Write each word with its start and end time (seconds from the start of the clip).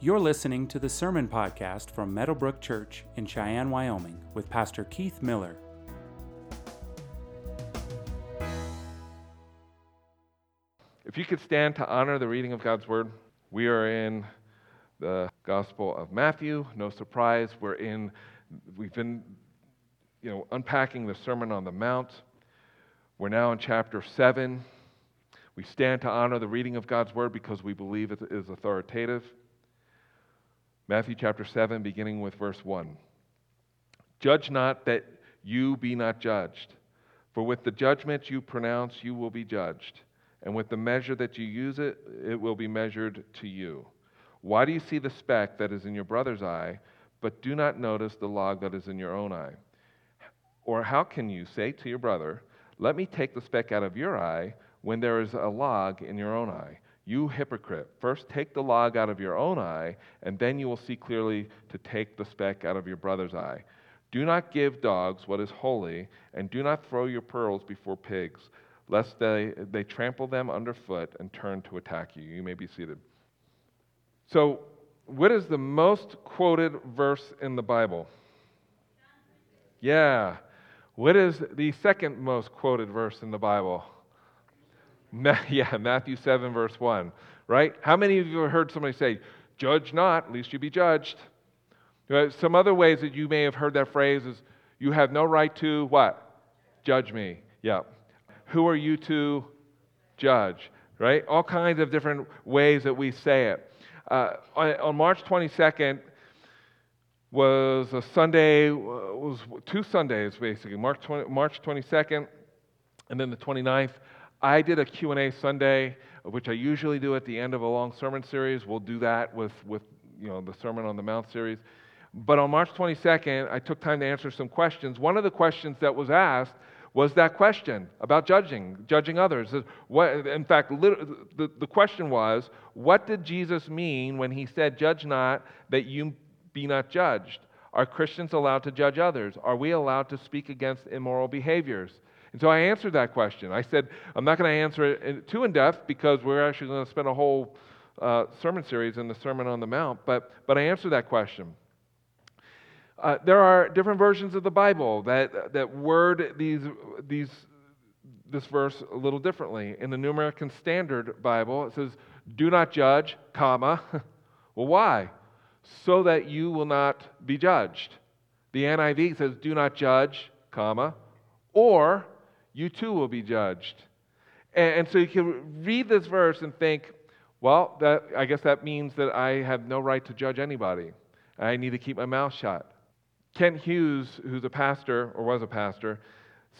You're 0.00 0.20
listening 0.20 0.68
to 0.68 0.78
the 0.78 0.88
Sermon 0.88 1.26
Podcast 1.26 1.90
from 1.90 2.14
Meadowbrook 2.14 2.60
Church 2.60 3.04
in 3.16 3.26
Cheyenne, 3.26 3.68
Wyoming, 3.68 4.22
with 4.32 4.48
Pastor 4.48 4.84
Keith 4.84 5.20
Miller. 5.22 5.56
If 11.04 11.18
you 11.18 11.24
could 11.24 11.40
stand 11.40 11.74
to 11.76 11.88
honor 11.88 12.16
the 12.20 12.28
reading 12.28 12.52
of 12.52 12.62
God's 12.62 12.86
Word, 12.86 13.10
we 13.50 13.66
are 13.66 13.88
in 13.88 14.24
the 15.00 15.30
Gospel 15.42 15.96
of 15.96 16.12
Matthew. 16.12 16.64
No 16.76 16.90
surprise, 16.90 17.48
we're 17.58 17.74
in, 17.74 18.12
we've 18.76 18.94
been, 18.94 19.24
you 20.22 20.30
know, 20.30 20.46
unpacking 20.52 21.08
the 21.08 21.16
Sermon 21.16 21.50
on 21.50 21.64
the 21.64 21.72
Mount. 21.72 22.22
We're 23.18 23.30
now 23.30 23.50
in 23.50 23.58
chapter 23.58 24.04
7. 24.14 24.62
We 25.56 25.64
stand 25.64 26.02
to 26.02 26.08
honor 26.08 26.38
the 26.38 26.46
reading 26.46 26.76
of 26.76 26.86
God's 26.86 27.12
Word 27.16 27.32
because 27.32 27.64
we 27.64 27.72
believe 27.72 28.12
it 28.12 28.20
is 28.30 28.48
authoritative. 28.48 29.24
Matthew 30.88 31.14
chapter 31.14 31.44
7, 31.44 31.82
beginning 31.82 32.20
with 32.20 32.34
verse 32.34 32.64
1. 32.64 32.96
Judge 34.20 34.50
not 34.50 34.84
that 34.86 35.04
you 35.44 35.76
be 35.76 35.94
not 35.94 36.18
judged, 36.20 36.74
for 37.32 37.44
with 37.44 37.62
the 37.62 37.70
judgment 37.70 38.30
you 38.30 38.40
pronounce, 38.40 38.94
you 39.02 39.14
will 39.14 39.30
be 39.30 39.44
judged 39.44 40.00
and 40.42 40.54
with 40.54 40.68
the 40.68 40.76
measure 40.76 41.14
that 41.16 41.36
you 41.36 41.44
use 41.44 41.78
it, 41.78 41.98
it 42.24 42.40
will 42.40 42.54
be 42.54 42.68
measured 42.68 43.24
to 43.40 43.48
you. 43.48 43.86
Why 44.40 44.64
do 44.64 44.72
you 44.72 44.80
see 44.80 44.98
the 44.98 45.10
speck 45.10 45.58
that 45.58 45.72
is 45.72 45.84
in 45.84 45.94
your 45.94 46.04
brother's 46.04 46.42
eye, 46.42 46.78
but 47.20 47.42
do 47.42 47.56
not 47.56 47.80
notice 47.80 48.14
the 48.14 48.28
log 48.28 48.60
that 48.60 48.74
is 48.74 48.86
in 48.86 48.98
your 48.98 49.16
own 49.16 49.32
eye? 49.32 49.54
Or 50.64 50.82
how 50.82 51.02
can 51.02 51.28
you 51.28 51.44
say 51.56 51.72
to 51.72 51.88
your 51.88 51.98
brother, 51.98 52.42
Let 52.78 52.94
me 52.94 53.06
take 53.06 53.34
the 53.34 53.40
speck 53.40 53.72
out 53.72 53.82
of 53.82 53.96
your 53.96 54.16
eye, 54.16 54.54
when 54.82 55.00
there 55.00 55.20
is 55.20 55.34
a 55.34 55.48
log 55.48 56.02
in 56.02 56.16
your 56.16 56.36
own 56.36 56.48
eye? 56.48 56.78
You 57.08 57.26
hypocrite, 57.26 57.88
first 58.02 58.28
take 58.28 58.52
the 58.52 58.62
log 58.62 58.98
out 58.98 59.08
of 59.08 59.18
your 59.18 59.38
own 59.38 59.58
eye, 59.58 59.96
and 60.22 60.38
then 60.38 60.58
you 60.58 60.68
will 60.68 60.76
see 60.76 60.94
clearly 60.94 61.48
to 61.70 61.78
take 61.78 62.18
the 62.18 62.24
speck 62.26 62.66
out 62.66 62.76
of 62.76 62.86
your 62.86 62.98
brother's 62.98 63.32
eye. 63.32 63.64
Do 64.12 64.26
not 64.26 64.52
give 64.52 64.82
dogs 64.82 65.22
what 65.26 65.40
is 65.40 65.48
holy, 65.50 66.06
and 66.34 66.50
do 66.50 66.62
not 66.62 66.84
throw 66.86 67.06
your 67.06 67.22
pearls 67.22 67.62
before 67.66 67.96
pigs 67.96 68.40
lest 68.88 69.18
they, 69.18 69.52
they 69.70 69.84
trample 69.84 70.26
them 70.26 70.50
underfoot 70.50 71.14
and 71.20 71.32
turn 71.32 71.62
to 71.62 71.76
attack 71.76 72.10
you. 72.14 72.22
You 72.22 72.42
may 72.42 72.54
be 72.54 72.66
seated. 72.66 72.98
So, 74.30 74.60
what 75.06 75.32
is 75.32 75.46
the 75.46 75.58
most 75.58 76.16
quoted 76.24 76.72
verse 76.94 77.32
in 77.40 77.56
the 77.56 77.62
Bible? 77.62 78.06
Yeah. 79.80 80.36
What 80.96 81.16
is 81.16 81.40
the 81.54 81.72
second 81.82 82.18
most 82.18 82.52
quoted 82.52 82.90
verse 82.90 83.16
in 83.22 83.30
the 83.30 83.38
Bible? 83.38 83.84
Ma- 85.12 85.38
yeah, 85.50 85.76
Matthew 85.78 86.16
7, 86.16 86.52
verse 86.52 86.78
1, 86.78 87.12
right? 87.46 87.74
How 87.80 87.96
many 87.96 88.18
of 88.18 88.26
you 88.26 88.38
have 88.38 88.50
heard 88.50 88.70
somebody 88.70 88.96
say, 88.96 89.20
Judge 89.56 89.92
not, 89.92 90.32
lest 90.32 90.52
you 90.52 90.58
be 90.58 90.70
judged? 90.70 91.16
Some 92.40 92.54
other 92.54 92.72
ways 92.72 93.00
that 93.00 93.14
you 93.14 93.28
may 93.28 93.42
have 93.42 93.54
heard 93.54 93.74
that 93.74 93.92
phrase 93.92 94.24
is, 94.24 94.40
You 94.78 94.92
have 94.92 95.12
no 95.12 95.24
right 95.24 95.54
to 95.56 95.86
what? 95.86 96.42
Judge 96.84 97.12
me. 97.12 97.40
Yeah 97.60 97.80
who 98.48 98.66
are 98.66 98.76
you 98.76 98.96
to 98.96 99.44
judge? 100.16 100.70
Right? 100.98 101.24
All 101.26 101.44
kinds 101.44 101.78
of 101.78 101.90
different 101.90 102.26
ways 102.44 102.82
that 102.82 102.94
we 102.94 103.12
say 103.12 103.50
it. 103.50 103.72
Uh, 104.10 104.32
on, 104.56 104.74
on, 104.80 104.96
March 104.96 105.22
22nd 105.24 106.00
was 107.30 107.92
a 107.92 108.02
Sunday, 108.14 108.70
uh, 108.70 108.74
was 108.74 109.38
two 109.66 109.82
Sundays 109.82 110.34
basically, 110.40 110.76
March, 110.76 111.00
20, 111.02 111.30
March 111.30 111.60
22nd 111.62 112.26
and 113.10 113.20
then 113.20 113.30
the 113.30 113.36
29th. 113.36 113.92
I 114.40 114.62
did 114.62 114.78
a 114.78 114.84
Q&A 114.84 115.32
Sunday, 115.40 115.96
which 116.24 116.48
I 116.48 116.52
usually 116.52 116.98
do 116.98 117.16
at 117.16 117.24
the 117.24 117.38
end 117.38 117.54
of 117.54 117.62
a 117.62 117.66
long 117.66 117.92
sermon 117.98 118.22
series. 118.22 118.66
We'll 118.66 118.78
do 118.78 118.98
that 119.00 119.34
with, 119.34 119.52
with 119.66 119.82
you 120.20 120.28
know, 120.28 120.40
the 120.40 120.54
Sermon 120.62 120.84
on 120.84 120.96
the 120.96 121.02
Mount 121.02 121.30
series. 121.32 121.58
But 122.14 122.38
on 122.38 122.50
March 122.50 122.70
22nd, 122.70 123.50
I 123.50 123.58
took 123.58 123.80
time 123.80 124.00
to 124.00 124.06
answer 124.06 124.30
some 124.30 124.48
questions. 124.48 124.98
One 124.98 125.16
of 125.16 125.24
the 125.24 125.30
questions 125.30 125.76
that 125.80 125.94
was 125.94 126.08
asked 126.08 126.54
was 126.94 127.12
that 127.14 127.36
question 127.36 127.88
about 128.00 128.26
judging, 128.26 128.76
judging 128.86 129.18
others. 129.18 129.52
What, 129.88 130.26
in 130.26 130.44
fact, 130.44 130.70
the, 130.70 131.50
the 131.58 131.66
question 131.66 132.08
was, 132.08 132.48
what 132.74 133.06
did 133.06 133.24
Jesus 133.24 133.68
mean 133.68 134.18
when 134.18 134.30
he 134.30 134.46
said, 134.46 134.78
Judge 134.78 135.04
not 135.04 135.44
that 135.70 135.84
you 135.84 136.14
be 136.52 136.66
not 136.66 136.90
judged? 136.90 137.40
Are 137.72 137.84
Christians 137.84 138.32
allowed 138.32 138.62
to 138.64 138.72
judge 138.72 138.98
others? 138.98 139.34
Are 139.42 139.56
we 139.56 139.72
allowed 139.72 140.08
to 140.08 140.18
speak 140.18 140.48
against 140.48 140.86
immoral 140.86 141.28
behaviors? 141.28 141.92
And 142.32 142.40
so 142.40 142.48
I 142.48 142.58
answered 142.58 142.92
that 142.92 143.12
question. 143.12 143.52
I 143.52 143.62
said, 143.62 143.88
I'm 144.14 144.24
not 144.24 144.38
going 144.38 144.50
to 144.50 144.62
answer 144.62 144.84
it 144.84 145.28
too 145.28 145.44
in 145.44 145.52
depth 145.52 145.86
because 145.86 146.22
we're 146.22 146.46
actually 146.46 146.68
going 146.68 146.84
to 146.84 146.90
spend 146.90 147.08
a 147.08 147.14
whole 147.14 147.56
uh, 148.00 148.24
sermon 148.40 148.64
series 148.64 148.96
in 148.96 149.08
the 149.08 149.14
Sermon 149.22 149.46
on 149.46 149.60
the 149.60 149.66
Mount, 149.66 150.00
but, 150.06 150.30
but 150.46 150.58
I 150.58 150.62
answered 150.62 150.90
that 150.90 151.08
question. 151.08 151.54
Uh, 152.98 153.16
there 153.24 153.40
are 153.40 153.68
different 153.68 153.98
versions 153.98 154.34
of 154.34 154.42
the 154.42 154.50
Bible 154.50 155.02
that, 155.04 155.52
that 155.52 155.76
word 155.76 156.34
these, 156.36 156.62
these, 157.06 157.28
this 158.30 158.44
verse 158.46 158.82
a 158.92 158.96
little 158.96 159.20
differently. 159.20 159.76
In 159.80 159.90
the 159.90 159.96
New 159.96 160.10
American 160.10 160.50
Standard 160.60 161.22
Bible, 161.22 161.66
it 161.66 161.74
says, 161.74 161.92
Do 162.34 162.50
not 162.50 162.72
judge, 162.72 163.16
comma. 163.32 163.80
well, 164.54 164.66
why? 164.66 165.10
So 165.84 166.02
that 166.04 166.28
you 166.28 166.50
will 166.50 166.66
not 166.66 167.04
be 167.24 167.38
judged. 167.38 167.94
The 168.52 168.64
NIV 168.64 169.18
says, 169.18 169.32
Do 169.40 169.54
not 169.54 169.76
judge, 169.76 170.30
comma, 170.50 170.94
or 171.52 172.04
you 172.58 172.68
too 172.68 172.92
will 172.92 173.06
be 173.06 173.22
judged. 173.22 173.84
And, 174.52 174.80
and 174.80 174.88
so 174.88 174.98
you 174.98 175.06
can 175.06 175.62
read 175.62 175.88
this 175.88 176.06
verse 176.06 176.42
and 176.42 176.52
think, 176.58 176.92
well, 177.40 177.76
that, 177.80 178.02
I 178.16 178.24
guess 178.24 178.40
that 178.40 178.64
means 178.64 178.94
that 178.96 179.14
I 179.14 179.42
have 179.44 179.68
no 179.68 179.78
right 179.78 180.04
to 180.06 180.12
judge 180.12 180.40
anybody. 180.40 180.90
I 181.38 181.56
need 181.56 181.70
to 181.70 181.78
keep 181.78 181.96
my 181.96 182.06
mouth 182.06 182.34
shut. 182.34 182.68
Kent 183.36 183.58
Hughes, 183.58 184.08
who's 184.24 184.42
a 184.42 184.50
pastor 184.50 185.12
or 185.14 185.22
was 185.22 185.40
a 185.40 185.46
pastor, 185.46 186.00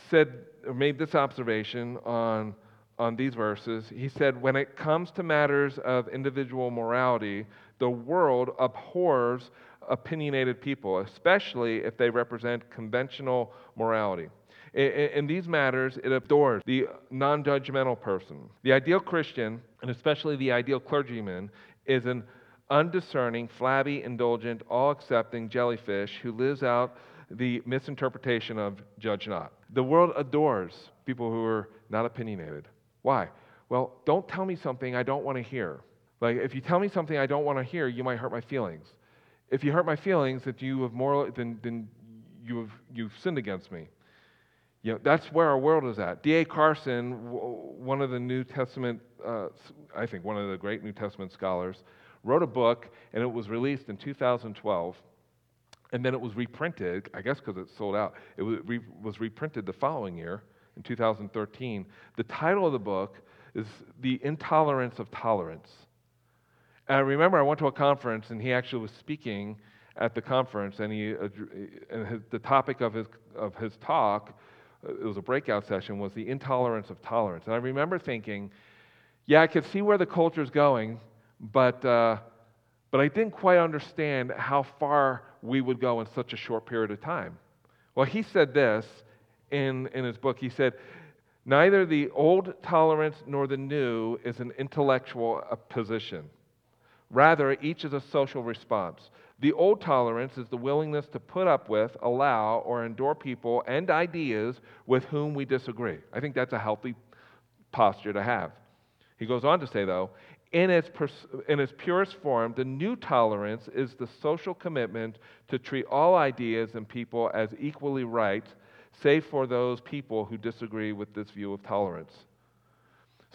said 0.09 0.33
or 0.65 0.73
made 0.73 1.01
this 1.01 1.17
observation 1.17 1.97
on, 2.05 2.55
on 3.01 3.17
these 3.17 3.35
verses. 3.35 3.85
He 3.93 4.09
said, 4.09 4.41
When 4.41 4.55
it 4.55 4.77
comes 4.77 5.11
to 5.13 5.25
matters 5.25 5.79
of 5.85 6.07
individual 6.09 6.71
morality, 6.71 7.45
the 7.81 7.91
world 7.91 8.51
abhors 8.61 9.51
opinionated 9.89 10.61
people, 10.61 11.01
especially 11.01 11.79
if 11.79 11.97
they 11.97 12.09
represent 12.09 12.71
conventional 12.71 13.53
morality. 13.75 14.29
In, 14.75 15.27
these 15.27 15.49
matters, 15.49 15.99
it 16.03 16.13
adores 16.13 16.63
the 16.67 16.87
non 17.11 17.43
judgmental 17.43 18.01
person. 18.01 18.49
The 18.63 18.73
ideal 18.73 19.01
Christian, 19.01 19.63
and 19.83 19.91
especially 19.91 20.37
the 20.37 20.53
ideal 20.53 20.81
clergyman, 20.81 21.51
is 21.87 22.07
an 22.07 22.25
undiscerning, 22.71 23.49
flabby, 23.57 24.03
indulgent, 24.03 24.63
all 24.69 24.91
accepting 24.91 25.49
jellyfish 25.49 26.19
who 26.23 26.33
lives 26.33 26.63
out 26.63 26.97
the 27.31 27.63
misinterpretation 27.67 28.59
of 28.59 28.79
judge 28.99 29.27
not. 29.27 29.53
The 29.75 29.83
world 29.83 30.13
adores 30.17 30.73
people 31.07 31.31
who 31.31 31.45
are 31.45 31.69
not 31.91 32.05
opinionated. 32.05 32.69
Why? 33.03 33.29
Well, 33.69 33.93
don't 34.05 34.27
tell 34.29 34.45
me 34.45 34.57
something 34.57 34.95
I 34.95 35.03
don't 35.03 35.25
want 35.25 35.37
to 35.37 35.43
hear. 35.43 35.81
Like, 36.21 36.37
if 36.37 36.55
you 36.55 36.61
tell 36.61 36.79
me 36.79 36.89
something 36.89 37.17
I 37.17 37.27
don't 37.27 37.45
want 37.45 37.59
to 37.59 37.65
hear, 37.65 37.87
you 37.87 38.03
might 38.03 38.19
hurt 38.19 38.33
my 38.33 38.41
feelings. 38.41 38.87
If 39.51 39.63
you 39.63 39.73
hurt 39.73 39.87
my 39.87 39.97
feelings, 39.97 40.43
that 40.45 40.61
you 40.61 40.83
have 40.83 40.93
moral, 40.93 41.31
then, 41.35 41.59
then 41.63 41.89
you 42.45 42.61
have, 42.61 42.71
you've 42.93 43.13
sinned 43.23 43.39
against 43.39 43.71
me. 43.71 43.89
You 44.89 44.95
know, 44.95 45.01
that's 45.05 45.27
where 45.33 45.51
our 45.51 45.59
world 45.59 45.85
is 45.85 45.99
at. 45.99 46.23
D.A. 46.23 46.47
Carson, 46.47 47.13
one 47.31 48.01
of 48.01 48.09
the 48.09 48.19
New 48.19 48.43
Testament, 48.43 49.03
uh, 49.23 49.49
I 49.95 50.07
think 50.07 50.25
one 50.25 50.39
of 50.39 50.49
the 50.49 50.57
great 50.57 50.83
New 50.83 50.93
Testament 50.93 51.31
scholars, 51.31 51.77
wrote 52.25 52.43
a 52.43 52.47
book, 52.47 52.89
and 53.13 53.23
it 53.23 53.27
was 53.31 53.51
released 53.51 53.91
in 53.91 53.99
2012. 53.99 54.97
And 55.93 56.03
then 56.03 56.15
it 56.15 56.21
was 56.23 56.35
reprinted, 56.35 57.11
I 57.13 57.21
guess 57.21 57.39
because 57.39 57.59
it 57.59 57.69
sold 57.77 57.97
out. 57.97 58.15
It 58.39 58.43
was, 58.43 58.61
re- 58.65 58.81
was 59.03 59.21
reprinted 59.21 59.67
the 59.67 59.75
following 59.75 60.17
year, 60.17 60.43
in 60.79 60.83
2013. 60.83 61.85
The 62.17 62.23
title 62.23 62.65
of 62.65 62.73
the 62.73 62.79
book 62.79 63.17
is 63.55 63.67
The 64.01 64.19
Intolerance 64.23 64.99
of 64.99 65.11
Tolerance. 65.11 65.69
And 66.89 66.97
I 66.97 67.01
remember 67.01 67.39
I 67.39 67.43
went 67.43 67.59
to 67.59 67.67
a 67.67 67.73
conference, 67.73 68.31
and 68.31 68.41
he 68.41 68.55
actually 68.55 68.81
was 68.81 68.93
speaking 68.99 69.59
at 69.99 70.15
the 70.15 70.23
conference, 70.23 70.79
and, 70.79 70.91
he, 70.91 71.15
and 71.91 72.07
his, 72.07 72.23
the 72.31 72.39
topic 72.39 72.81
of 72.81 72.95
his, 72.95 73.07
of 73.37 73.55
his 73.57 73.77
talk, 73.85 74.31
uh, 74.31 74.33
it 74.85 75.03
was 75.03 75.17
a 75.17 75.23
breakout 75.23 75.67
session, 75.67 75.99
was 75.99 76.13
the 76.13 76.29
intolerance 76.29 76.91
of 76.91 77.01
tolerance. 77.03 77.45
And 77.47 77.55
I 77.55 77.59
remember 77.59 77.99
thinking, 77.99 78.51
yeah, 79.27 79.43
I 79.43 79.47
could 79.47 79.67
see 79.67 79.83
where 79.83 79.99
the 79.99 80.07
culture 80.07 80.43
is 80.43 80.51
going, 80.51 81.01
but, 81.53 81.85
uh, 81.85 82.19
but 82.91 83.01
I 83.01 83.09
didn't 83.09 83.33
quite 83.33 83.59
understand 83.59 84.33
how 84.37 84.65
far 84.79 85.23
we 85.43 85.61
would 85.61 85.81
go 85.81 86.01
in 86.01 86.07
such 86.15 86.33
a 86.33 86.37
short 86.37 86.67
period 86.67 86.91
of 86.91 87.01
time. 87.01 87.39
Well, 87.95 88.07
he 88.07 88.23
said 88.23 88.55
this 88.55 88.87
in, 89.51 89.89
in 89.89 90.05
his 90.05 90.17
book. 90.17 90.39
He 90.39 90.49
said, 90.49 90.75
Neither 91.45 91.87
the 91.87 92.11
old 92.11 92.55
tolerance 92.63 93.17
nor 93.27 93.47
the 93.47 93.57
new 93.57 94.19
is 94.25 94.39
an 94.39 94.53
intellectual 94.59 95.43
position. 95.71 96.25
Rather, 97.11 97.53
each 97.63 97.85
is 97.85 97.95
a 97.95 98.03
social 98.13 98.43
response. 98.43 99.11
The 99.41 99.53
old 99.53 99.81
tolerance 99.81 100.37
is 100.37 100.49
the 100.49 100.57
willingness 100.57 101.07
to 101.09 101.21
put 101.21 101.47
up 101.47 101.69
with, 101.69 101.97
allow, 102.03 102.59
or 102.59 102.85
endure 102.85 103.15
people 103.15 103.63
and 103.67 103.89
ideas 103.89 104.57
with 104.87 105.05
whom 105.05 105.35
we 105.35 105.45
disagree. 105.45 105.99
I 106.13 106.21
think 106.21 106.35
that's 106.35 106.53
a 106.53 106.59
healthy 106.59 106.95
posture 107.71 108.13
to 108.13 108.23
have. 108.23 108.51
He 109.17 109.27
goes 109.27 109.45
on 109.45 109.61
to 109.61 109.67
say, 109.67 109.85
though, 109.85 110.11
in 110.53 110.71
its, 110.71 110.89
pers- 110.93 111.27
in 111.49 111.61
its 111.61 111.73
purest 111.77 112.17
form, 112.23 112.55
the 112.57 112.65
new 112.65 112.97
tolerance 112.97 113.69
is 113.75 113.95
the 113.95 114.09
social 114.21 114.55
commitment 114.55 115.19
to 115.49 115.59
treat 115.59 115.85
all 115.87 116.15
ideas 116.17 116.71
and 116.75 116.89
people 116.89 117.31
as 117.35 117.51
equally 117.61 118.05
right, 118.05 118.47
save 119.03 119.25
for 119.27 119.47
those 119.47 119.81
people 119.81 120.25
who 120.25 120.37
disagree 120.37 120.93
with 120.93 121.13
this 121.15 121.31
view 121.31 121.53
of 121.53 121.63
tolerance. 121.63 122.13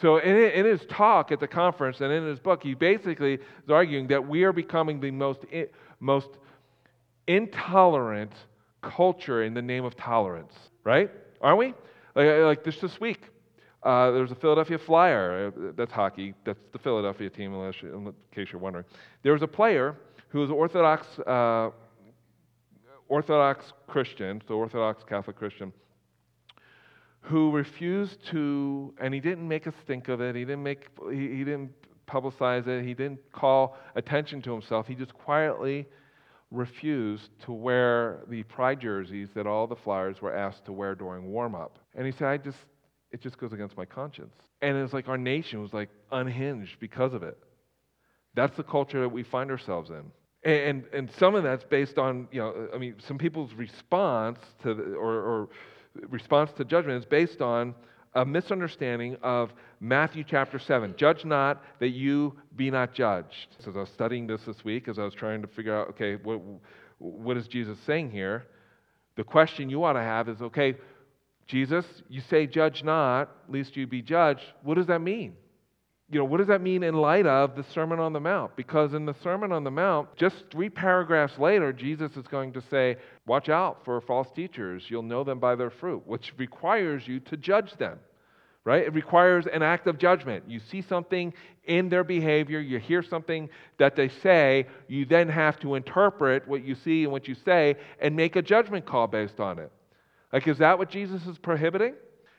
So, 0.01 0.17
in, 0.17 0.65
his 0.65 0.81
talk 0.89 1.31
at 1.31 1.39
the 1.39 1.47
conference 1.47 2.01
and 2.01 2.11
in 2.11 2.25
his 2.25 2.39
book, 2.39 2.63
he 2.63 2.73
basically 2.73 3.35
is 3.35 3.69
arguing 3.69 4.07
that 4.07 4.27
we 4.27 4.43
are 4.43 4.51
becoming 4.51 4.99
the 4.99 5.11
most, 5.11 5.41
most 5.99 6.29
intolerant 7.27 8.33
culture 8.81 9.43
in 9.43 9.53
the 9.53 9.61
name 9.61 9.85
of 9.85 9.95
tolerance, 9.95 10.53
right? 10.83 11.11
Aren't 11.41 11.59
we? 11.59 11.73
Like, 12.15 12.27
like 12.43 12.63
this 12.63 12.77
this 12.77 12.99
week, 12.99 13.21
uh, 13.83 14.11
was 14.13 14.31
a 14.31 14.35
Philadelphia 14.35 14.77
Flyer. 14.77 15.47
Uh, 15.55 15.71
that's 15.75 15.91
hockey. 15.91 16.33
That's 16.45 16.59
the 16.71 16.79
Philadelphia 16.79 17.29
team, 17.29 17.53
unless 17.53 17.75
in 17.81 18.13
case 18.33 18.47
you're 18.51 18.61
wondering. 18.61 18.85
There 19.23 19.33
was 19.33 19.41
a 19.41 19.47
player 19.47 19.95
who 20.29 20.39
was 20.39 20.49
Orthodox, 20.49 21.05
uh, 21.19 21.69
Orthodox 23.09 23.73
Christian, 23.87 24.41
so 24.47 24.55
Orthodox 24.55 25.03
Catholic 25.03 25.37
Christian, 25.37 25.71
who 27.23 27.51
refused 27.51 28.17
to, 28.31 28.93
and 28.99 29.13
he 29.13 29.19
didn't 29.19 29.47
make 29.47 29.65
a 29.65 29.73
stink 29.83 30.09
of 30.09 30.21
it. 30.21 30.35
He 30.35 30.43
didn't 30.43 30.63
make, 30.63 30.87
he, 31.09 31.29
he 31.29 31.43
didn't 31.43 31.71
publicize 32.07 32.67
it. 32.67 32.85
He 32.85 32.93
didn't 32.93 33.19
call 33.31 33.77
attention 33.95 34.41
to 34.43 34.51
himself. 34.51 34.87
He 34.87 34.95
just 34.95 35.13
quietly 35.13 35.87
refused 36.51 37.29
to 37.45 37.53
wear 37.53 38.19
the 38.27 38.43
pride 38.43 38.81
jerseys 38.81 39.29
that 39.35 39.47
all 39.47 39.67
the 39.67 39.75
Flyers 39.75 40.21
were 40.21 40.35
asked 40.35 40.65
to 40.65 40.73
wear 40.73 40.95
during 40.95 41.31
warm 41.31 41.55
up. 41.55 41.79
And 41.95 42.05
he 42.05 42.11
said, 42.11 42.27
I 42.27 42.37
just, 42.37 42.57
it 43.11 43.21
just 43.21 43.37
goes 43.37 43.53
against 43.53 43.77
my 43.77 43.85
conscience. 43.85 44.35
And 44.61 44.77
it's 44.77 44.93
like 44.93 45.07
our 45.07 45.17
nation 45.17 45.61
was 45.61 45.73
like 45.73 45.89
unhinged 46.11 46.79
because 46.79 47.13
of 47.13 47.23
it. 47.23 47.37
That's 48.35 48.55
the 48.57 48.63
culture 48.63 48.99
that 49.01 49.09
we 49.09 49.23
find 49.23 49.49
ourselves 49.49 49.89
in. 49.89 50.03
And, 50.49 50.83
and, 50.93 51.09
some 51.17 51.35
of 51.35 51.43
that's 51.43 51.63
based 51.63 51.97
on, 51.97 52.27
you 52.29 52.41
know, 52.41 52.67
I 52.73 52.77
mean, 52.77 52.95
some 53.07 53.17
people's 53.17 53.53
response 53.53 54.39
to, 54.63 54.73
the, 54.73 54.83
or, 54.95 55.13
or 55.13 55.49
response 56.09 56.51
to 56.57 56.65
judgment 56.65 56.99
is 56.99 57.05
based 57.05 57.41
on 57.41 57.75
a 58.15 58.25
misunderstanding 58.25 59.17
of 59.23 59.51
Matthew 59.79 60.23
chapter 60.23 60.59
7. 60.59 60.95
Judge 60.97 61.25
not 61.25 61.63
that 61.79 61.89
you 61.89 62.35
be 62.55 62.69
not 62.69 62.93
judged. 62.93 63.55
So 63.59 63.71
as 63.71 63.77
I 63.77 63.79
was 63.81 63.89
studying 63.89 64.27
this 64.27 64.41
this 64.43 64.63
week, 64.63 64.87
as 64.87 64.99
I 64.99 65.03
was 65.03 65.13
trying 65.13 65.41
to 65.41 65.47
figure 65.47 65.75
out, 65.75 65.89
okay, 65.89 66.15
what, 66.15 66.39
what 66.99 67.37
is 67.37 67.47
Jesus 67.47 67.77
saying 67.85 68.11
here? 68.11 68.45
The 69.15 69.23
question 69.23 69.69
you 69.69 69.83
ought 69.83 69.93
to 69.93 70.01
have 70.01 70.29
is, 70.29 70.41
okay, 70.41 70.75
Jesus, 71.47 71.85
you 72.07 72.21
say, 72.21 72.47
judge 72.47 72.83
not, 72.83 73.29
lest 73.49 73.75
you 73.75 73.85
be 73.87 74.01
judged. 74.01 74.43
What 74.63 74.75
does 74.75 74.87
that 74.87 75.01
mean? 75.01 75.35
You 76.11 76.19
know, 76.19 76.25
what 76.25 76.37
does 76.37 76.47
that 76.47 76.61
mean 76.61 76.83
in 76.83 76.95
light 76.95 77.25
of 77.25 77.55
the 77.55 77.63
Sermon 77.63 77.99
on 77.99 78.13
the 78.13 78.19
Mount? 78.19 78.55
Because 78.55 78.93
in 78.93 79.05
the 79.05 79.15
Sermon 79.23 79.51
on 79.51 79.63
the 79.63 79.71
Mount, 79.71 80.15
just 80.15 80.43
three 80.51 80.69
paragraphs 80.69 81.39
later, 81.39 81.71
Jesus 81.71 82.15
is 82.17 82.27
going 82.27 82.53
to 82.53 82.61
say, 82.69 82.97
Watch 83.25 83.49
out 83.49 83.85
for 83.85 83.99
false 84.01 84.27
teachers. 84.35 84.83
You'll 84.89 85.01
know 85.01 85.23
them 85.23 85.39
by 85.39 85.55
their 85.55 85.69
fruit, 85.69 86.05
which 86.05 86.33
requires 86.37 87.07
you 87.07 87.19
to 87.21 87.37
judge 87.37 87.73
them, 87.77 87.99
right? 88.65 88.83
It 88.83 88.93
requires 88.93 89.47
an 89.47 89.63
act 89.63 89.87
of 89.87 89.97
judgment. 89.97 90.43
You 90.45 90.59
see 90.59 90.81
something 90.81 91.33
in 91.65 91.87
their 91.87 92.03
behavior, 92.03 92.59
you 92.59 92.79
hear 92.79 93.01
something 93.01 93.49
that 93.79 93.95
they 93.95 94.09
say, 94.09 94.67
you 94.89 95.05
then 95.05 95.29
have 95.29 95.57
to 95.61 95.75
interpret 95.75 96.45
what 96.47 96.65
you 96.65 96.75
see 96.75 97.03
and 97.03 97.11
what 97.13 97.27
you 97.29 97.35
say 97.45 97.77
and 97.99 98.15
make 98.15 98.35
a 98.35 98.41
judgment 98.41 98.85
call 98.85 99.07
based 99.07 99.39
on 99.39 99.57
it. 99.57 99.71
Like, 100.33 100.47
is 100.47 100.57
that 100.57 100.77
what 100.77 100.89
Jesus 100.89 101.25
is 101.25 101.37
prohibiting? 101.37 101.93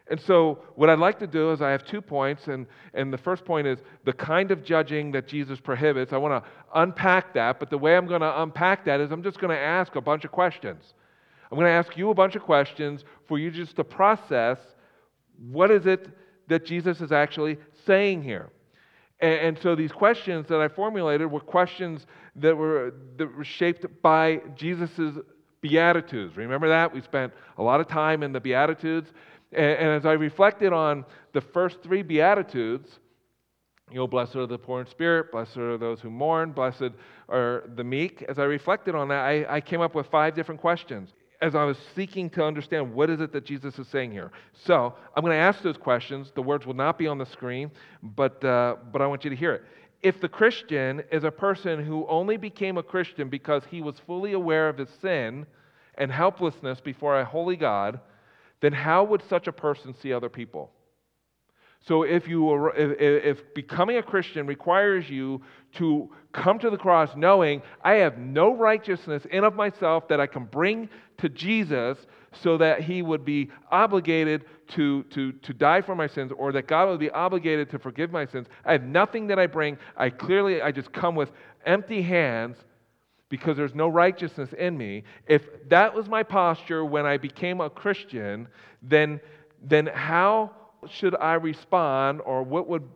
And 0.09 0.21
so, 0.21 0.59
what 0.75 0.91
I'd 0.91 0.99
like 0.99 1.19
to 1.21 1.27
do 1.27 1.53
is, 1.53 1.63
I 1.63 1.71
have 1.71 1.85
two 1.85 2.03
points, 2.03 2.49
and, 2.49 2.67
and 2.93 3.11
the 3.11 3.19
first 3.19 3.45
point 3.45 3.67
is 3.67 3.79
the 4.05 4.13
kind 4.13 4.51
of 4.51 4.63
judging 4.63 5.11
that 5.13 5.27
Jesus 5.27 5.59
prohibits. 5.61 6.13
I 6.13 6.19
want 6.19 6.45
to 6.45 6.51
unpack 6.75 7.33
that, 7.35 7.59
but 7.59 7.71
the 7.71 7.79
way 7.79 7.97
I'm 7.97 8.07
going 8.07 8.21
to 8.21 8.43
unpack 8.43 8.85
that 8.85 9.01
is 9.01 9.11
I'm 9.11 9.23
just 9.23 9.39
going 9.39 9.51
to 9.51 9.59
ask 9.59 9.97
a 9.97 10.03
bunch 10.03 10.27
of 10.27 10.31
questions. 10.31 10.93
I'm 11.51 11.57
going 11.57 11.69
to 11.69 11.73
ask 11.73 11.97
you 11.97 12.11
a 12.11 12.15
bunch 12.15 12.37
of 12.37 12.43
questions 12.43 13.05
for 13.27 13.39
you 13.39 13.51
just 13.51 13.77
to 13.77 13.85
process 13.85 14.59
what 15.51 15.71
is 15.71 15.87
it 15.87 16.09
that 16.49 16.67
Jesus 16.67 17.01
is 17.01 17.11
actually 17.11 17.57
saying 17.87 18.23
here. 18.23 18.51
And, 19.21 19.41
and 19.41 19.59
so, 19.63 19.75
these 19.75 19.93
questions 19.93 20.47
that 20.49 20.61
I 20.61 20.69
formulated 20.69 21.31
were 21.31 21.41
questions 21.41 22.07
that 22.37 22.55
were, 22.55 22.93
that 23.17 23.35
were 23.35 23.45
shaped 23.45 23.87
by 24.03 24.43
Jesus' 24.55 25.17
Beatitudes. 25.63 26.37
Remember 26.37 26.69
that? 26.69 26.93
We 26.93 27.01
spent 27.01 27.33
a 27.57 27.63
lot 27.63 27.81
of 27.81 27.89
time 27.89 28.23
in 28.23 28.33
the 28.33 28.41
Beatitudes. 28.41 29.11
And, 29.55 29.79
and 29.79 29.89
as 29.91 30.07
I 30.07 30.13
reflected 30.13 30.73
on 30.73 31.05
the 31.33 31.41
first 31.41 31.83
three 31.83 32.03
Beatitudes, 32.03 32.99
you 33.91 33.97
know, 33.97 34.07
blessed 34.07 34.37
are 34.37 34.47
the 34.47 34.59
poor 34.59 34.81
in 34.81 34.87
spirit, 34.87 35.31
blessed 35.31 35.57
are 35.57 35.77
those 35.77 36.01
who 36.01 36.11
mourn, 36.11 36.53
blessed 36.53 36.91
are 37.29 37.65
the 37.77 37.85
meek. 37.85 38.23
As 38.29 38.39
I 38.39 38.45
reflected 38.45 38.95
on 38.95 39.09
that, 39.09 39.21
I, 39.21 39.57
I 39.57 39.61
came 39.61 39.81
up 39.81 39.95
with 39.95 40.07
five 40.07 40.35
different 40.35 40.61
questions 40.61 41.11
as 41.41 41.55
I 41.55 41.65
was 41.65 41.77
seeking 41.95 42.31
to 42.31 42.45
understand 42.45 42.95
what 42.95 43.11
is 43.11 43.21
it 43.21 43.33
that 43.33 43.45
Jesus 43.45 43.79
is 43.79 43.87
saying 43.89 44.13
here. 44.13 44.31
So 44.65 44.95
I'm 45.15 45.23
going 45.23 45.35
to 45.35 45.43
ask 45.43 45.63
those 45.63 45.77
questions. 45.77 46.33
The 46.35 46.43
words 46.43 46.65
will 46.65 46.75
not 46.75 46.97
be 46.97 47.07
on 47.07 47.19
the 47.19 47.27
screen, 47.27 47.71
but, 48.03 48.43
uh, 48.43 48.77
but 48.91 49.03
I 49.03 49.07
want 49.07 49.25
you 49.25 49.31
to 49.31 49.37
hear 49.37 49.53
it. 49.53 49.63
If 50.03 50.21
the 50.21 50.29
Christian 50.29 51.03
is 51.13 51.25
a 51.25 51.31
person 51.31 51.85
who 51.85 52.07
only 52.09 52.37
became 52.37 52.79
a 52.79 52.83
Christian 52.83 53.29
because 53.29 53.63
he 53.71 53.83
was 53.83 53.97
fully 54.07 54.33
aware 54.33 54.69
of 54.69 54.79
his 54.79 54.89
sin 55.03 55.47
and 55.97 56.11
helplessness 56.11 56.81
before 56.81 57.21
a 57.21 57.25
holy 57.25 57.57
God, 57.57 58.01
then 58.61 58.73
how 58.73 59.05
would 59.05 59.23
such 59.29 59.47
a 59.47 59.53
person 59.53 59.95
see 59.95 60.13
other 60.13 60.29
people? 60.29 60.71
So 61.87 62.03
if 62.03 62.27
you 62.27 62.71
if, 62.71 62.99
if 62.99 63.55
becoming 63.55 63.99
a 63.99 64.03
Christian 64.03 64.47
requires 64.47 65.09
you 65.11 65.43
to 65.75 66.11
come 66.33 66.59
to 66.61 66.71
the 66.71 66.79
cross 66.79 67.11
knowing 67.15 67.61
I 67.83 67.95
have 67.95 68.17
no 68.17 68.57
righteousness 68.57 69.27
in 69.31 69.45
of 69.45 69.55
myself 69.55 70.09
that 70.09 70.19
I 70.19 70.27
can 70.27 70.45
bring 70.47 70.89
to 71.19 71.29
Jesus 71.29 71.99
so 72.43 72.57
that 72.59 72.81
he 72.81 73.03
would 73.03 73.25
be 73.25 73.51
obligated 73.71 74.47
to, 74.69 75.03
to, 75.05 75.33
to 75.33 75.53
die 75.53 75.83
for 75.83 75.95
my 75.95 76.07
sins 76.07 76.33
or 76.37 76.53
that 76.53 76.67
God 76.67 76.89
would 76.89 77.01
be 77.01 77.11
obligated 77.11 77.71
to 77.71 77.79
forgive 77.79 78.11
my 78.11 78.27
sins. 78.27 78.47
I 78.65 78.73
have 78.73 78.83
nothing 78.83 79.27
that 79.29 79.39
I 79.39 79.47
bring. 79.47 79.79
I 79.97 80.11
clearly 80.11 80.63
I 80.63 80.73
just 80.73 80.93
come 80.93 81.15
with 81.15 81.31
empty 81.67 82.03
hands 82.03 82.57
because 83.29 83.57
there's 83.57 83.75
no 83.75 83.89
righteousness 83.89 84.53
in 84.59 84.77
me. 84.77 85.05
If 85.27 85.69
that 85.69 85.95
was 85.95 86.09
my 86.09 86.23
posture 86.23 86.85
when 86.85 87.07
I 87.07 87.17
became 87.17 87.61
a 87.61 87.71
Christian, 87.71 88.49
then 88.83 89.21
then 89.63 89.87
how 89.87 90.51
should 90.91 91.15
I 91.17 91.35
respond, 91.35 92.21
or 92.25 92.43
what, 92.43 92.69
would, 92.69 92.87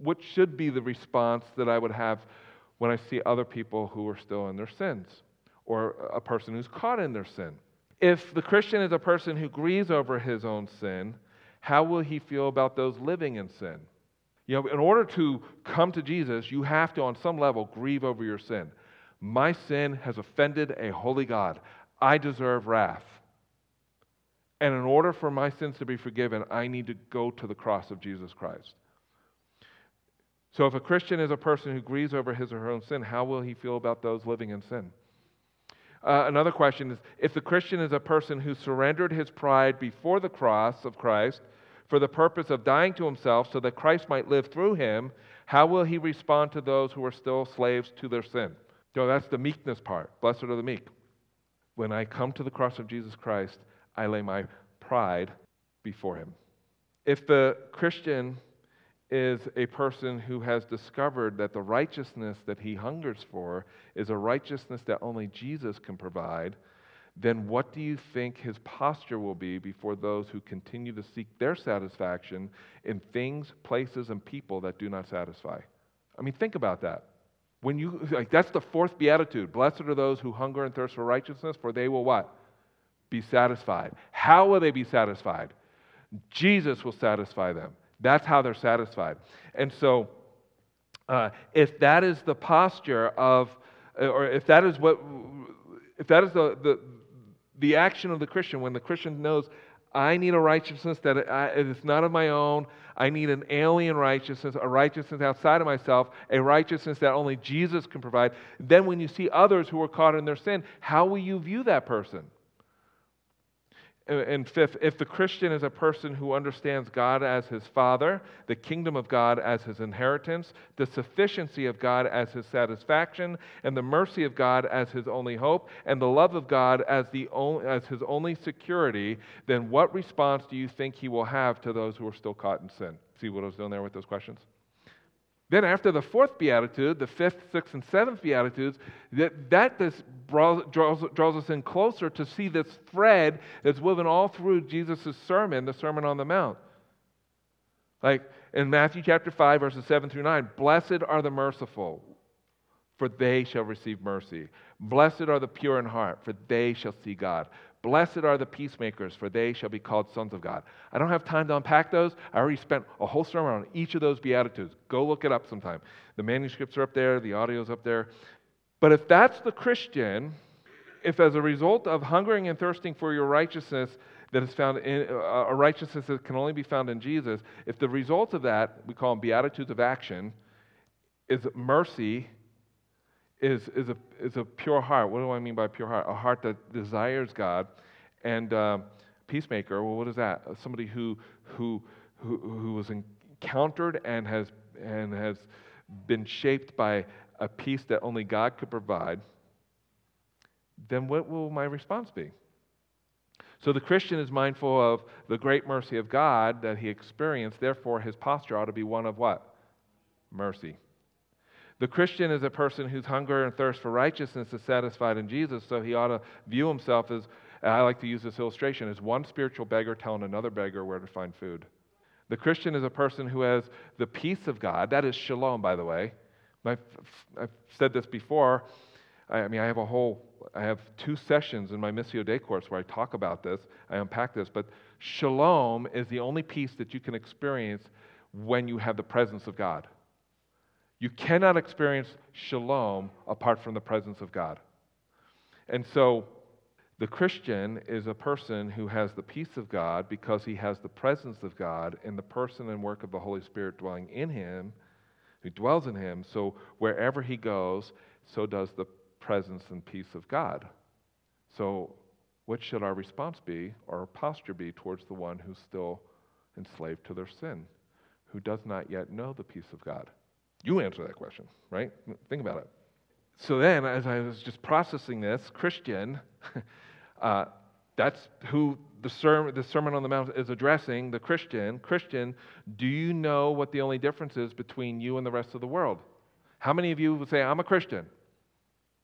what 0.00 0.18
should 0.22 0.56
be 0.56 0.70
the 0.70 0.82
response 0.82 1.44
that 1.56 1.68
I 1.68 1.78
would 1.78 1.90
have 1.90 2.20
when 2.78 2.90
I 2.90 2.96
see 3.10 3.20
other 3.26 3.44
people 3.44 3.88
who 3.88 4.08
are 4.08 4.16
still 4.16 4.48
in 4.48 4.56
their 4.56 4.68
sins, 4.68 5.08
or 5.66 6.10
a 6.14 6.20
person 6.20 6.54
who's 6.54 6.68
caught 6.68 7.00
in 7.00 7.12
their 7.12 7.24
sin? 7.24 7.52
If 8.00 8.34
the 8.34 8.42
Christian 8.42 8.82
is 8.82 8.92
a 8.92 8.98
person 8.98 9.36
who 9.36 9.48
grieves 9.48 9.90
over 9.90 10.18
his 10.18 10.44
own 10.44 10.68
sin, 10.80 11.14
how 11.60 11.84
will 11.84 12.00
he 12.00 12.18
feel 12.18 12.48
about 12.48 12.76
those 12.76 12.98
living 12.98 13.36
in 13.36 13.48
sin? 13.48 13.78
You 14.46 14.56
know, 14.56 14.68
in 14.68 14.78
order 14.78 15.04
to 15.14 15.40
come 15.64 15.92
to 15.92 16.02
Jesus, 16.02 16.50
you 16.50 16.62
have 16.64 16.92
to, 16.94 17.02
on 17.02 17.16
some 17.16 17.38
level, 17.38 17.70
grieve 17.72 18.02
over 18.02 18.24
your 18.24 18.38
sin. 18.38 18.70
My 19.24 19.52
sin 19.52 20.00
has 20.02 20.18
offended 20.18 20.74
a 20.76 20.90
holy 20.90 21.24
God. 21.24 21.60
I 22.00 22.18
deserve 22.18 22.66
wrath. 22.66 23.04
And 24.60 24.74
in 24.74 24.80
order 24.80 25.12
for 25.12 25.30
my 25.30 25.48
sins 25.48 25.78
to 25.78 25.86
be 25.86 25.96
forgiven, 25.96 26.42
I 26.50 26.66
need 26.66 26.88
to 26.88 26.94
go 27.08 27.30
to 27.30 27.46
the 27.46 27.54
cross 27.54 27.92
of 27.92 28.00
Jesus 28.00 28.32
Christ. 28.32 28.74
So, 30.56 30.66
if 30.66 30.74
a 30.74 30.80
Christian 30.80 31.20
is 31.20 31.30
a 31.30 31.36
person 31.36 31.72
who 31.72 31.80
grieves 31.80 32.12
over 32.12 32.34
his 32.34 32.52
or 32.52 32.58
her 32.58 32.70
own 32.70 32.82
sin, 32.82 33.00
how 33.00 33.24
will 33.24 33.40
he 33.40 33.54
feel 33.54 33.76
about 33.76 34.02
those 34.02 34.26
living 34.26 34.50
in 34.50 34.60
sin? 34.62 34.90
Uh, 36.02 36.24
another 36.26 36.50
question 36.50 36.90
is 36.90 36.98
if 37.18 37.32
the 37.32 37.40
Christian 37.40 37.78
is 37.78 37.92
a 37.92 38.00
person 38.00 38.40
who 38.40 38.56
surrendered 38.56 39.12
his 39.12 39.30
pride 39.30 39.78
before 39.78 40.18
the 40.18 40.28
cross 40.28 40.84
of 40.84 40.98
Christ 40.98 41.40
for 41.88 42.00
the 42.00 42.08
purpose 42.08 42.50
of 42.50 42.64
dying 42.64 42.92
to 42.94 43.06
himself 43.06 43.48
so 43.52 43.60
that 43.60 43.76
Christ 43.76 44.08
might 44.08 44.28
live 44.28 44.48
through 44.48 44.74
him, 44.74 45.12
how 45.46 45.66
will 45.66 45.84
he 45.84 45.98
respond 45.98 46.50
to 46.52 46.60
those 46.60 46.90
who 46.90 47.04
are 47.04 47.12
still 47.12 47.44
slaves 47.44 47.92
to 48.00 48.08
their 48.08 48.24
sin? 48.24 48.56
So 48.94 49.06
that's 49.06 49.26
the 49.28 49.38
meekness 49.38 49.80
part. 49.80 50.20
Blessed 50.20 50.44
are 50.44 50.56
the 50.56 50.62
meek. 50.62 50.86
When 51.76 51.92
I 51.92 52.04
come 52.04 52.32
to 52.32 52.42
the 52.42 52.50
cross 52.50 52.78
of 52.78 52.86
Jesus 52.86 53.14
Christ, 53.14 53.58
I 53.96 54.06
lay 54.06 54.22
my 54.22 54.44
pride 54.80 55.32
before 55.82 56.16
him. 56.16 56.34
If 57.06 57.26
the 57.26 57.56
Christian 57.72 58.38
is 59.10 59.40
a 59.56 59.66
person 59.66 60.18
who 60.18 60.40
has 60.40 60.64
discovered 60.64 61.36
that 61.36 61.52
the 61.52 61.60
righteousness 61.60 62.38
that 62.46 62.58
he 62.58 62.74
hungers 62.74 63.26
for 63.30 63.66
is 63.94 64.10
a 64.10 64.16
righteousness 64.16 64.80
that 64.86 64.98
only 65.02 65.26
Jesus 65.28 65.78
can 65.78 65.96
provide, 65.96 66.56
then 67.16 67.46
what 67.46 67.74
do 67.74 67.80
you 67.80 67.98
think 68.14 68.38
his 68.38 68.56
posture 68.64 69.18
will 69.18 69.34
be 69.34 69.58
before 69.58 69.96
those 69.96 70.28
who 70.28 70.40
continue 70.40 70.92
to 70.94 71.04
seek 71.14 71.26
their 71.38 71.54
satisfaction 71.54 72.48
in 72.84 73.00
things, 73.12 73.52
places, 73.64 74.08
and 74.08 74.24
people 74.24 74.60
that 74.62 74.78
do 74.78 74.88
not 74.88 75.08
satisfy? 75.08 75.60
I 76.18 76.22
mean, 76.22 76.34
think 76.34 76.54
about 76.54 76.80
that. 76.82 77.04
When 77.62 77.78
you 77.78 78.06
like 78.10 78.30
that's 78.30 78.50
the 78.50 78.60
fourth 78.60 78.98
beatitude. 78.98 79.52
Blessed 79.52 79.80
are 79.82 79.94
those 79.94 80.20
who 80.20 80.32
hunger 80.32 80.64
and 80.64 80.74
thirst 80.74 80.94
for 80.94 81.04
righteousness, 81.04 81.56
for 81.60 81.72
they 81.72 81.88
will 81.88 82.04
what? 82.04 82.36
be 83.12 83.20
satisfied. 83.30 83.92
How 84.10 84.48
will 84.48 84.58
they 84.58 84.72
be 84.72 84.84
satisfied? 84.84 85.50
Jesus 86.30 86.82
will 86.82 86.92
satisfy 86.92 87.52
them. 87.52 87.72
That's 88.00 88.26
how 88.26 88.42
they're 88.42 88.54
satisfied. 88.54 89.18
And 89.54 89.72
so, 89.78 90.08
uh, 91.08 91.28
if 91.52 91.78
that 91.78 92.02
is 92.02 92.16
the 92.24 92.34
posture 92.34 93.08
of, 93.10 93.50
or 93.98 94.26
if 94.26 94.46
that 94.46 94.64
is 94.64 94.78
what, 94.78 94.98
if 95.98 96.06
that 96.06 96.24
is 96.24 96.32
the, 96.32 96.56
the, 96.62 96.80
the 97.58 97.76
action 97.76 98.10
of 98.10 98.18
the 98.18 98.26
Christian, 98.26 98.62
when 98.62 98.72
the 98.72 98.80
Christian 98.80 99.20
knows, 99.20 99.44
I 99.94 100.16
need 100.16 100.34
a 100.34 100.38
righteousness 100.38 100.98
that 101.02 101.30
I, 101.30 101.64
not 101.84 102.04
of 102.04 102.12
my 102.12 102.28
own, 102.28 102.66
I 102.96 103.10
need 103.10 103.30
an 103.30 103.44
alien 103.50 103.96
righteousness, 103.96 104.56
a 104.60 104.68
righteousness 104.68 105.20
outside 105.20 105.60
of 105.60 105.66
myself, 105.66 106.08
a 106.30 106.40
righteousness 106.40 106.98
that 106.98 107.12
only 107.12 107.36
Jesus 107.36 107.86
can 107.86 108.00
provide. 108.00 108.32
Then, 108.60 108.86
when 108.86 109.00
you 109.00 109.08
see 109.08 109.28
others 109.30 109.68
who 109.68 109.82
are 109.82 109.88
caught 109.88 110.14
in 110.14 110.24
their 110.24 110.36
sin, 110.36 110.62
how 110.80 111.06
will 111.06 111.18
you 111.18 111.38
view 111.38 111.64
that 111.64 111.86
person? 111.86 112.22
And 114.08 114.48
fifth, 114.48 114.76
if 114.82 114.98
the 114.98 115.04
Christian 115.04 115.52
is 115.52 115.62
a 115.62 115.70
person 115.70 116.12
who 116.12 116.32
understands 116.32 116.88
God 116.90 117.22
as 117.22 117.46
his 117.46 117.62
father, 117.68 118.20
the 118.48 118.56
kingdom 118.56 118.96
of 118.96 119.08
God 119.08 119.38
as 119.38 119.62
his 119.62 119.78
inheritance, 119.78 120.52
the 120.76 120.86
sufficiency 120.86 121.66
of 121.66 121.78
God 121.78 122.06
as 122.08 122.30
his 122.32 122.44
satisfaction, 122.46 123.38
and 123.62 123.76
the 123.76 123.82
mercy 123.82 124.24
of 124.24 124.34
God 124.34 124.66
as 124.66 124.90
his 124.90 125.06
only 125.06 125.36
hope, 125.36 125.68
and 125.86 126.02
the 126.02 126.06
love 126.06 126.34
of 126.34 126.48
God 126.48 126.82
as, 126.88 127.06
the 127.12 127.28
only, 127.30 127.64
as 127.66 127.84
his 127.86 128.00
only 128.08 128.34
security, 128.34 129.18
then 129.46 129.70
what 129.70 129.94
response 129.94 130.44
do 130.50 130.56
you 130.56 130.68
think 130.68 130.96
he 130.96 131.08
will 131.08 131.24
have 131.24 131.60
to 131.60 131.72
those 131.72 131.96
who 131.96 132.06
are 132.08 132.14
still 132.14 132.34
caught 132.34 132.60
in 132.60 132.70
sin? 132.76 132.98
See 133.20 133.28
what 133.28 133.44
I 133.44 133.46
was 133.46 133.54
doing 133.54 133.70
there 133.70 133.82
with 133.82 133.92
those 133.92 134.04
questions? 134.04 134.40
Then, 135.52 135.66
after 135.66 135.92
the 135.92 136.00
fourth 136.00 136.38
beatitude, 136.38 136.98
the 136.98 137.06
fifth, 137.06 137.36
sixth, 137.52 137.74
and 137.74 137.84
seventh 137.90 138.22
beatitudes, 138.22 138.78
that, 139.12 139.50
that 139.50 139.78
draws, 140.26 140.62
draws, 140.70 141.04
draws 141.12 141.36
us 141.36 141.50
in 141.50 141.60
closer 141.60 142.08
to 142.08 142.24
see 142.24 142.48
this 142.48 142.78
thread 142.90 143.38
that's 143.62 143.78
woven 143.78 144.06
all 144.06 144.28
through 144.28 144.62
Jesus' 144.62 145.14
sermon, 145.28 145.66
the 145.66 145.74
Sermon 145.74 146.06
on 146.06 146.16
the 146.16 146.24
Mount. 146.24 146.56
Like 148.02 148.22
in 148.54 148.70
Matthew 148.70 149.02
chapter 149.02 149.30
5, 149.30 149.60
verses 149.60 149.84
7 149.84 150.08
through 150.08 150.22
9, 150.22 150.48
blessed 150.56 151.02
are 151.06 151.20
the 151.20 151.30
merciful, 151.30 152.02
for 152.96 153.10
they 153.10 153.44
shall 153.44 153.64
receive 153.64 154.00
mercy. 154.00 154.48
Blessed 154.80 155.28
are 155.28 155.38
the 155.38 155.48
pure 155.48 155.78
in 155.78 155.84
heart, 155.84 156.20
for 156.24 156.32
they 156.48 156.72
shall 156.72 156.94
see 157.04 157.12
God. 157.12 157.46
Blessed 157.82 158.18
are 158.18 158.38
the 158.38 158.46
peacemakers, 158.46 159.14
for 159.16 159.28
they 159.28 159.52
shall 159.52 159.68
be 159.68 159.80
called 159.80 160.06
sons 160.14 160.32
of 160.32 160.40
God. 160.40 160.62
I 160.92 160.98
don't 160.98 161.08
have 161.08 161.24
time 161.24 161.48
to 161.48 161.56
unpack 161.56 161.90
those. 161.90 162.12
I 162.32 162.38
already 162.38 162.56
spent 162.56 162.84
a 163.00 163.06
whole 163.06 163.24
sermon 163.24 163.52
on 163.52 163.66
each 163.74 163.96
of 163.96 164.00
those 164.00 164.20
Beatitudes. 164.20 164.74
Go 164.88 165.04
look 165.04 165.24
it 165.24 165.32
up 165.32 165.48
sometime. 165.48 165.80
The 166.16 166.22
manuscripts 166.22 166.76
are 166.76 166.82
up 166.82 166.94
there, 166.94 167.18
the 167.18 167.34
audio's 167.34 167.70
up 167.70 167.82
there. 167.82 168.08
But 168.80 168.92
if 168.92 169.08
that's 169.08 169.40
the 169.40 169.50
Christian, 169.50 170.32
if 171.04 171.18
as 171.18 171.34
a 171.34 171.42
result 171.42 171.88
of 171.88 172.02
hungering 172.02 172.48
and 172.48 172.58
thirsting 172.58 172.94
for 172.94 173.12
your 173.12 173.26
righteousness 173.26 173.90
that 174.32 174.44
is 174.44 174.54
found 174.54 174.78
in 174.78 175.08
uh, 175.10 175.46
a 175.48 175.54
righteousness 175.54 176.06
that 176.06 176.24
can 176.24 176.36
only 176.36 176.52
be 176.52 176.62
found 176.62 176.88
in 176.88 177.00
Jesus, 177.00 177.40
if 177.66 177.78
the 177.80 177.88
result 177.88 178.32
of 178.32 178.42
that, 178.42 178.78
we 178.86 178.94
call 178.94 179.14
them 179.14 179.20
Beatitudes 179.20 179.70
of 179.70 179.80
action, 179.80 180.32
is 181.28 181.40
mercy 181.54 182.28
is, 183.42 183.62
is, 183.74 183.88
a, 183.88 183.96
is 184.20 184.36
a 184.36 184.44
pure 184.44 184.80
heart. 184.80 185.10
What 185.10 185.18
do 185.18 185.30
I 185.32 185.40
mean 185.40 185.56
by 185.56 185.66
pure 185.66 185.88
heart? 185.88 186.06
A 186.08 186.14
heart 186.14 186.40
that 186.42 186.72
desires 186.72 187.30
God. 187.34 187.66
And 188.24 188.52
uh, 188.52 188.78
peacemaker, 189.26 189.82
well, 189.82 189.96
what 189.96 190.08
is 190.08 190.16
that? 190.16 190.42
Somebody 190.62 190.86
who, 190.86 191.18
who, 191.42 191.82
who, 192.18 192.38
who 192.38 192.74
was 192.74 192.90
encountered 192.90 194.00
and 194.04 194.26
has, 194.28 194.46
and 194.80 195.12
has 195.12 195.36
been 196.06 196.24
shaped 196.24 196.76
by 196.76 197.04
a 197.40 197.48
peace 197.48 197.82
that 197.88 198.00
only 198.00 198.22
God 198.22 198.56
could 198.56 198.70
provide. 198.70 199.20
Then 200.88 201.08
what 201.08 201.28
will 201.28 201.50
my 201.50 201.64
response 201.64 202.10
be? 202.14 202.30
So 203.64 203.72
the 203.72 203.80
Christian 203.80 204.20
is 204.20 204.30
mindful 204.30 204.80
of 204.94 205.02
the 205.28 205.38
great 205.38 205.66
mercy 205.66 205.96
of 205.96 206.08
God 206.08 206.62
that 206.62 206.78
he 206.78 206.88
experienced. 206.88 207.60
Therefore, 207.60 208.00
his 208.00 208.14
posture 208.14 208.56
ought 208.56 208.66
to 208.66 208.72
be 208.72 208.82
one 208.82 209.06
of 209.06 209.18
what? 209.18 209.56
Mercy. 210.30 210.76
The 211.82 211.88
Christian 211.88 212.30
is 212.30 212.44
a 212.44 212.48
person 212.48 212.88
whose 212.88 213.04
hunger 213.04 213.42
and 213.42 213.56
thirst 213.56 213.80
for 213.80 213.90
righteousness 213.90 214.52
is 214.52 214.62
satisfied 214.62 215.16
in 215.16 215.28
Jesus, 215.28 215.64
so 215.68 215.82
he 215.82 215.94
ought 215.94 216.06
to 216.06 216.20
view 216.46 216.68
himself 216.68 217.10
as, 217.10 217.24
I 217.60 217.80
like 217.80 218.00
to 218.02 218.06
use 218.06 218.22
this 218.22 218.38
illustration, 218.38 218.88
as 218.88 219.00
one 219.00 219.24
spiritual 219.24 219.66
beggar 219.66 219.96
telling 219.96 220.22
another 220.22 220.48
beggar 220.48 220.84
where 220.84 221.00
to 221.00 221.08
find 221.08 221.34
food. 221.40 221.66
The 222.28 222.36
Christian 222.36 222.76
is 222.76 222.84
a 222.84 222.88
person 222.88 223.26
who 223.26 223.40
has 223.40 223.64
the 223.98 224.06
peace 224.06 224.46
of 224.46 224.60
God. 224.60 224.90
That 224.90 225.04
is 225.04 225.16
shalom, 225.16 225.60
by 225.60 225.74
the 225.74 225.84
way. 225.84 226.12
I've, 226.64 226.78
I've 227.36 227.50
said 227.76 227.92
this 227.92 228.06
before. 228.06 228.62
I 229.28 229.48
mean, 229.48 229.60
I 229.60 229.66
have 229.66 229.78
a 229.78 229.84
whole, 229.84 230.24
I 230.54 230.62
have 230.62 230.78
two 230.98 231.16
sessions 231.16 231.72
in 231.72 231.80
my 231.80 231.90
Missio 231.90 232.24
Dei 232.24 232.38
course 232.38 232.66
where 232.68 232.78
I 232.78 232.84
talk 232.84 233.14
about 233.14 233.42
this, 233.42 233.58
I 233.90 233.96
unpack 233.96 234.34
this, 234.34 234.48
but 234.48 234.66
shalom 235.00 235.88
is 235.92 236.06
the 236.06 236.20
only 236.20 236.42
peace 236.42 236.74
that 236.78 236.94
you 236.94 237.00
can 237.00 237.16
experience 237.16 237.82
when 238.32 238.68
you 238.68 238.78
have 238.78 238.96
the 238.96 239.02
presence 239.02 239.48
of 239.48 239.56
God. 239.56 239.88
You 241.02 241.10
cannot 241.10 241.56
experience 241.56 242.06
shalom 242.30 243.10
apart 243.26 243.60
from 243.60 243.74
the 243.74 243.80
presence 243.80 244.20
of 244.20 244.30
God. 244.30 244.60
And 245.68 245.84
so, 245.92 246.26
the 247.00 247.08
Christian 247.08 247.80
is 247.88 248.06
a 248.06 248.14
person 248.14 248.70
who 248.70 248.86
has 248.86 249.10
the 249.12 249.22
peace 249.24 249.56
of 249.56 249.68
God 249.68 250.08
because 250.08 250.44
he 250.44 250.54
has 250.54 250.78
the 250.78 250.88
presence 250.88 251.38
of 251.42 251.56
God 251.56 251.98
in 252.04 252.14
the 252.14 252.22
person 252.22 252.68
and 252.68 252.80
work 252.80 253.02
of 253.02 253.10
the 253.10 253.18
Holy 253.18 253.40
Spirit 253.40 253.78
dwelling 253.78 254.10
in 254.10 254.30
him, 254.30 254.72
who 255.40 255.50
dwells 255.50 255.88
in 255.88 255.96
him. 255.96 256.24
So, 256.32 256.54
wherever 256.78 257.20
he 257.20 257.36
goes, 257.36 257.90
so 258.24 258.46
does 258.46 258.68
the 258.76 258.86
presence 259.18 259.64
and 259.70 259.84
peace 259.84 260.14
of 260.14 260.28
God. 260.28 260.68
So, 261.56 261.96
what 262.46 262.62
should 262.62 262.84
our 262.84 262.94
response 262.94 263.40
be, 263.44 263.74
or 263.88 263.98
our 263.98 264.06
posture 264.06 264.54
be 264.54 264.70
towards 264.70 265.04
the 265.06 265.14
one 265.14 265.40
who's 265.40 265.58
still 265.58 266.00
enslaved 266.56 267.04
to 267.06 267.14
their 267.14 267.28
sin, 267.40 267.66
who 268.26 268.38
does 268.38 268.60
not 268.64 268.88
yet 268.88 269.10
know 269.10 269.32
the 269.32 269.42
peace 269.42 269.72
of 269.72 269.84
God? 269.84 270.08
You 270.62 270.80
answer 270.80 271.02
that 271.04 271.16
question, 271.16 271.46
right? 271.70 271.90
Think 272.28 272.42
about 272.42 272.58
it. 272.58 272.68
So 273.36 273.58
then, 273.58 273.84
as 273.84 274.06
I 274.06 274.20
was 274.20 274.40
just 274.42 274.62
processing 274.62 275.20
this, 275.20 275.40
Christian, 275.52 276.20
uh, 277.22 277.46
that's 277.96 278.28
who 278.46 278.78
the, 279.02 279.10
sermon, 279.10 279.54
the 279.54 279.64
Sermon 279.64 279.94
on 279.94 280.02
the 280.02 280.08
Mount 280.08 280.30
is 280.36 280.48
addressing, 280.48 281.10
the 281.10 281.18
Christian. 281.18 281.78
Christian, 281.80 282.34
do 282.76 282.86
you 282.86 283.12
know 283.12 283.50
what 283.50 283.72
the 283.72 283.80
only 283.80 283.98
difference 283.98 284.36
is 284.36 284.52
between 284.52 285.00
you 285.00 285.18
and 285.18 285.26
the 285.26 285.30
rest 285.30 285.54
of 285.54 285.60
the 285.60 285.66
world? 285.66 285.98
How 286.58 286.72
many 286.72 286.92
of 286.92 287.00
you 287.00 287.14
would 287.16 287.28
say, 287.28 287.42
I'm 287.42 287.58
a 287.58 287.64
Christian? 287.64 288.06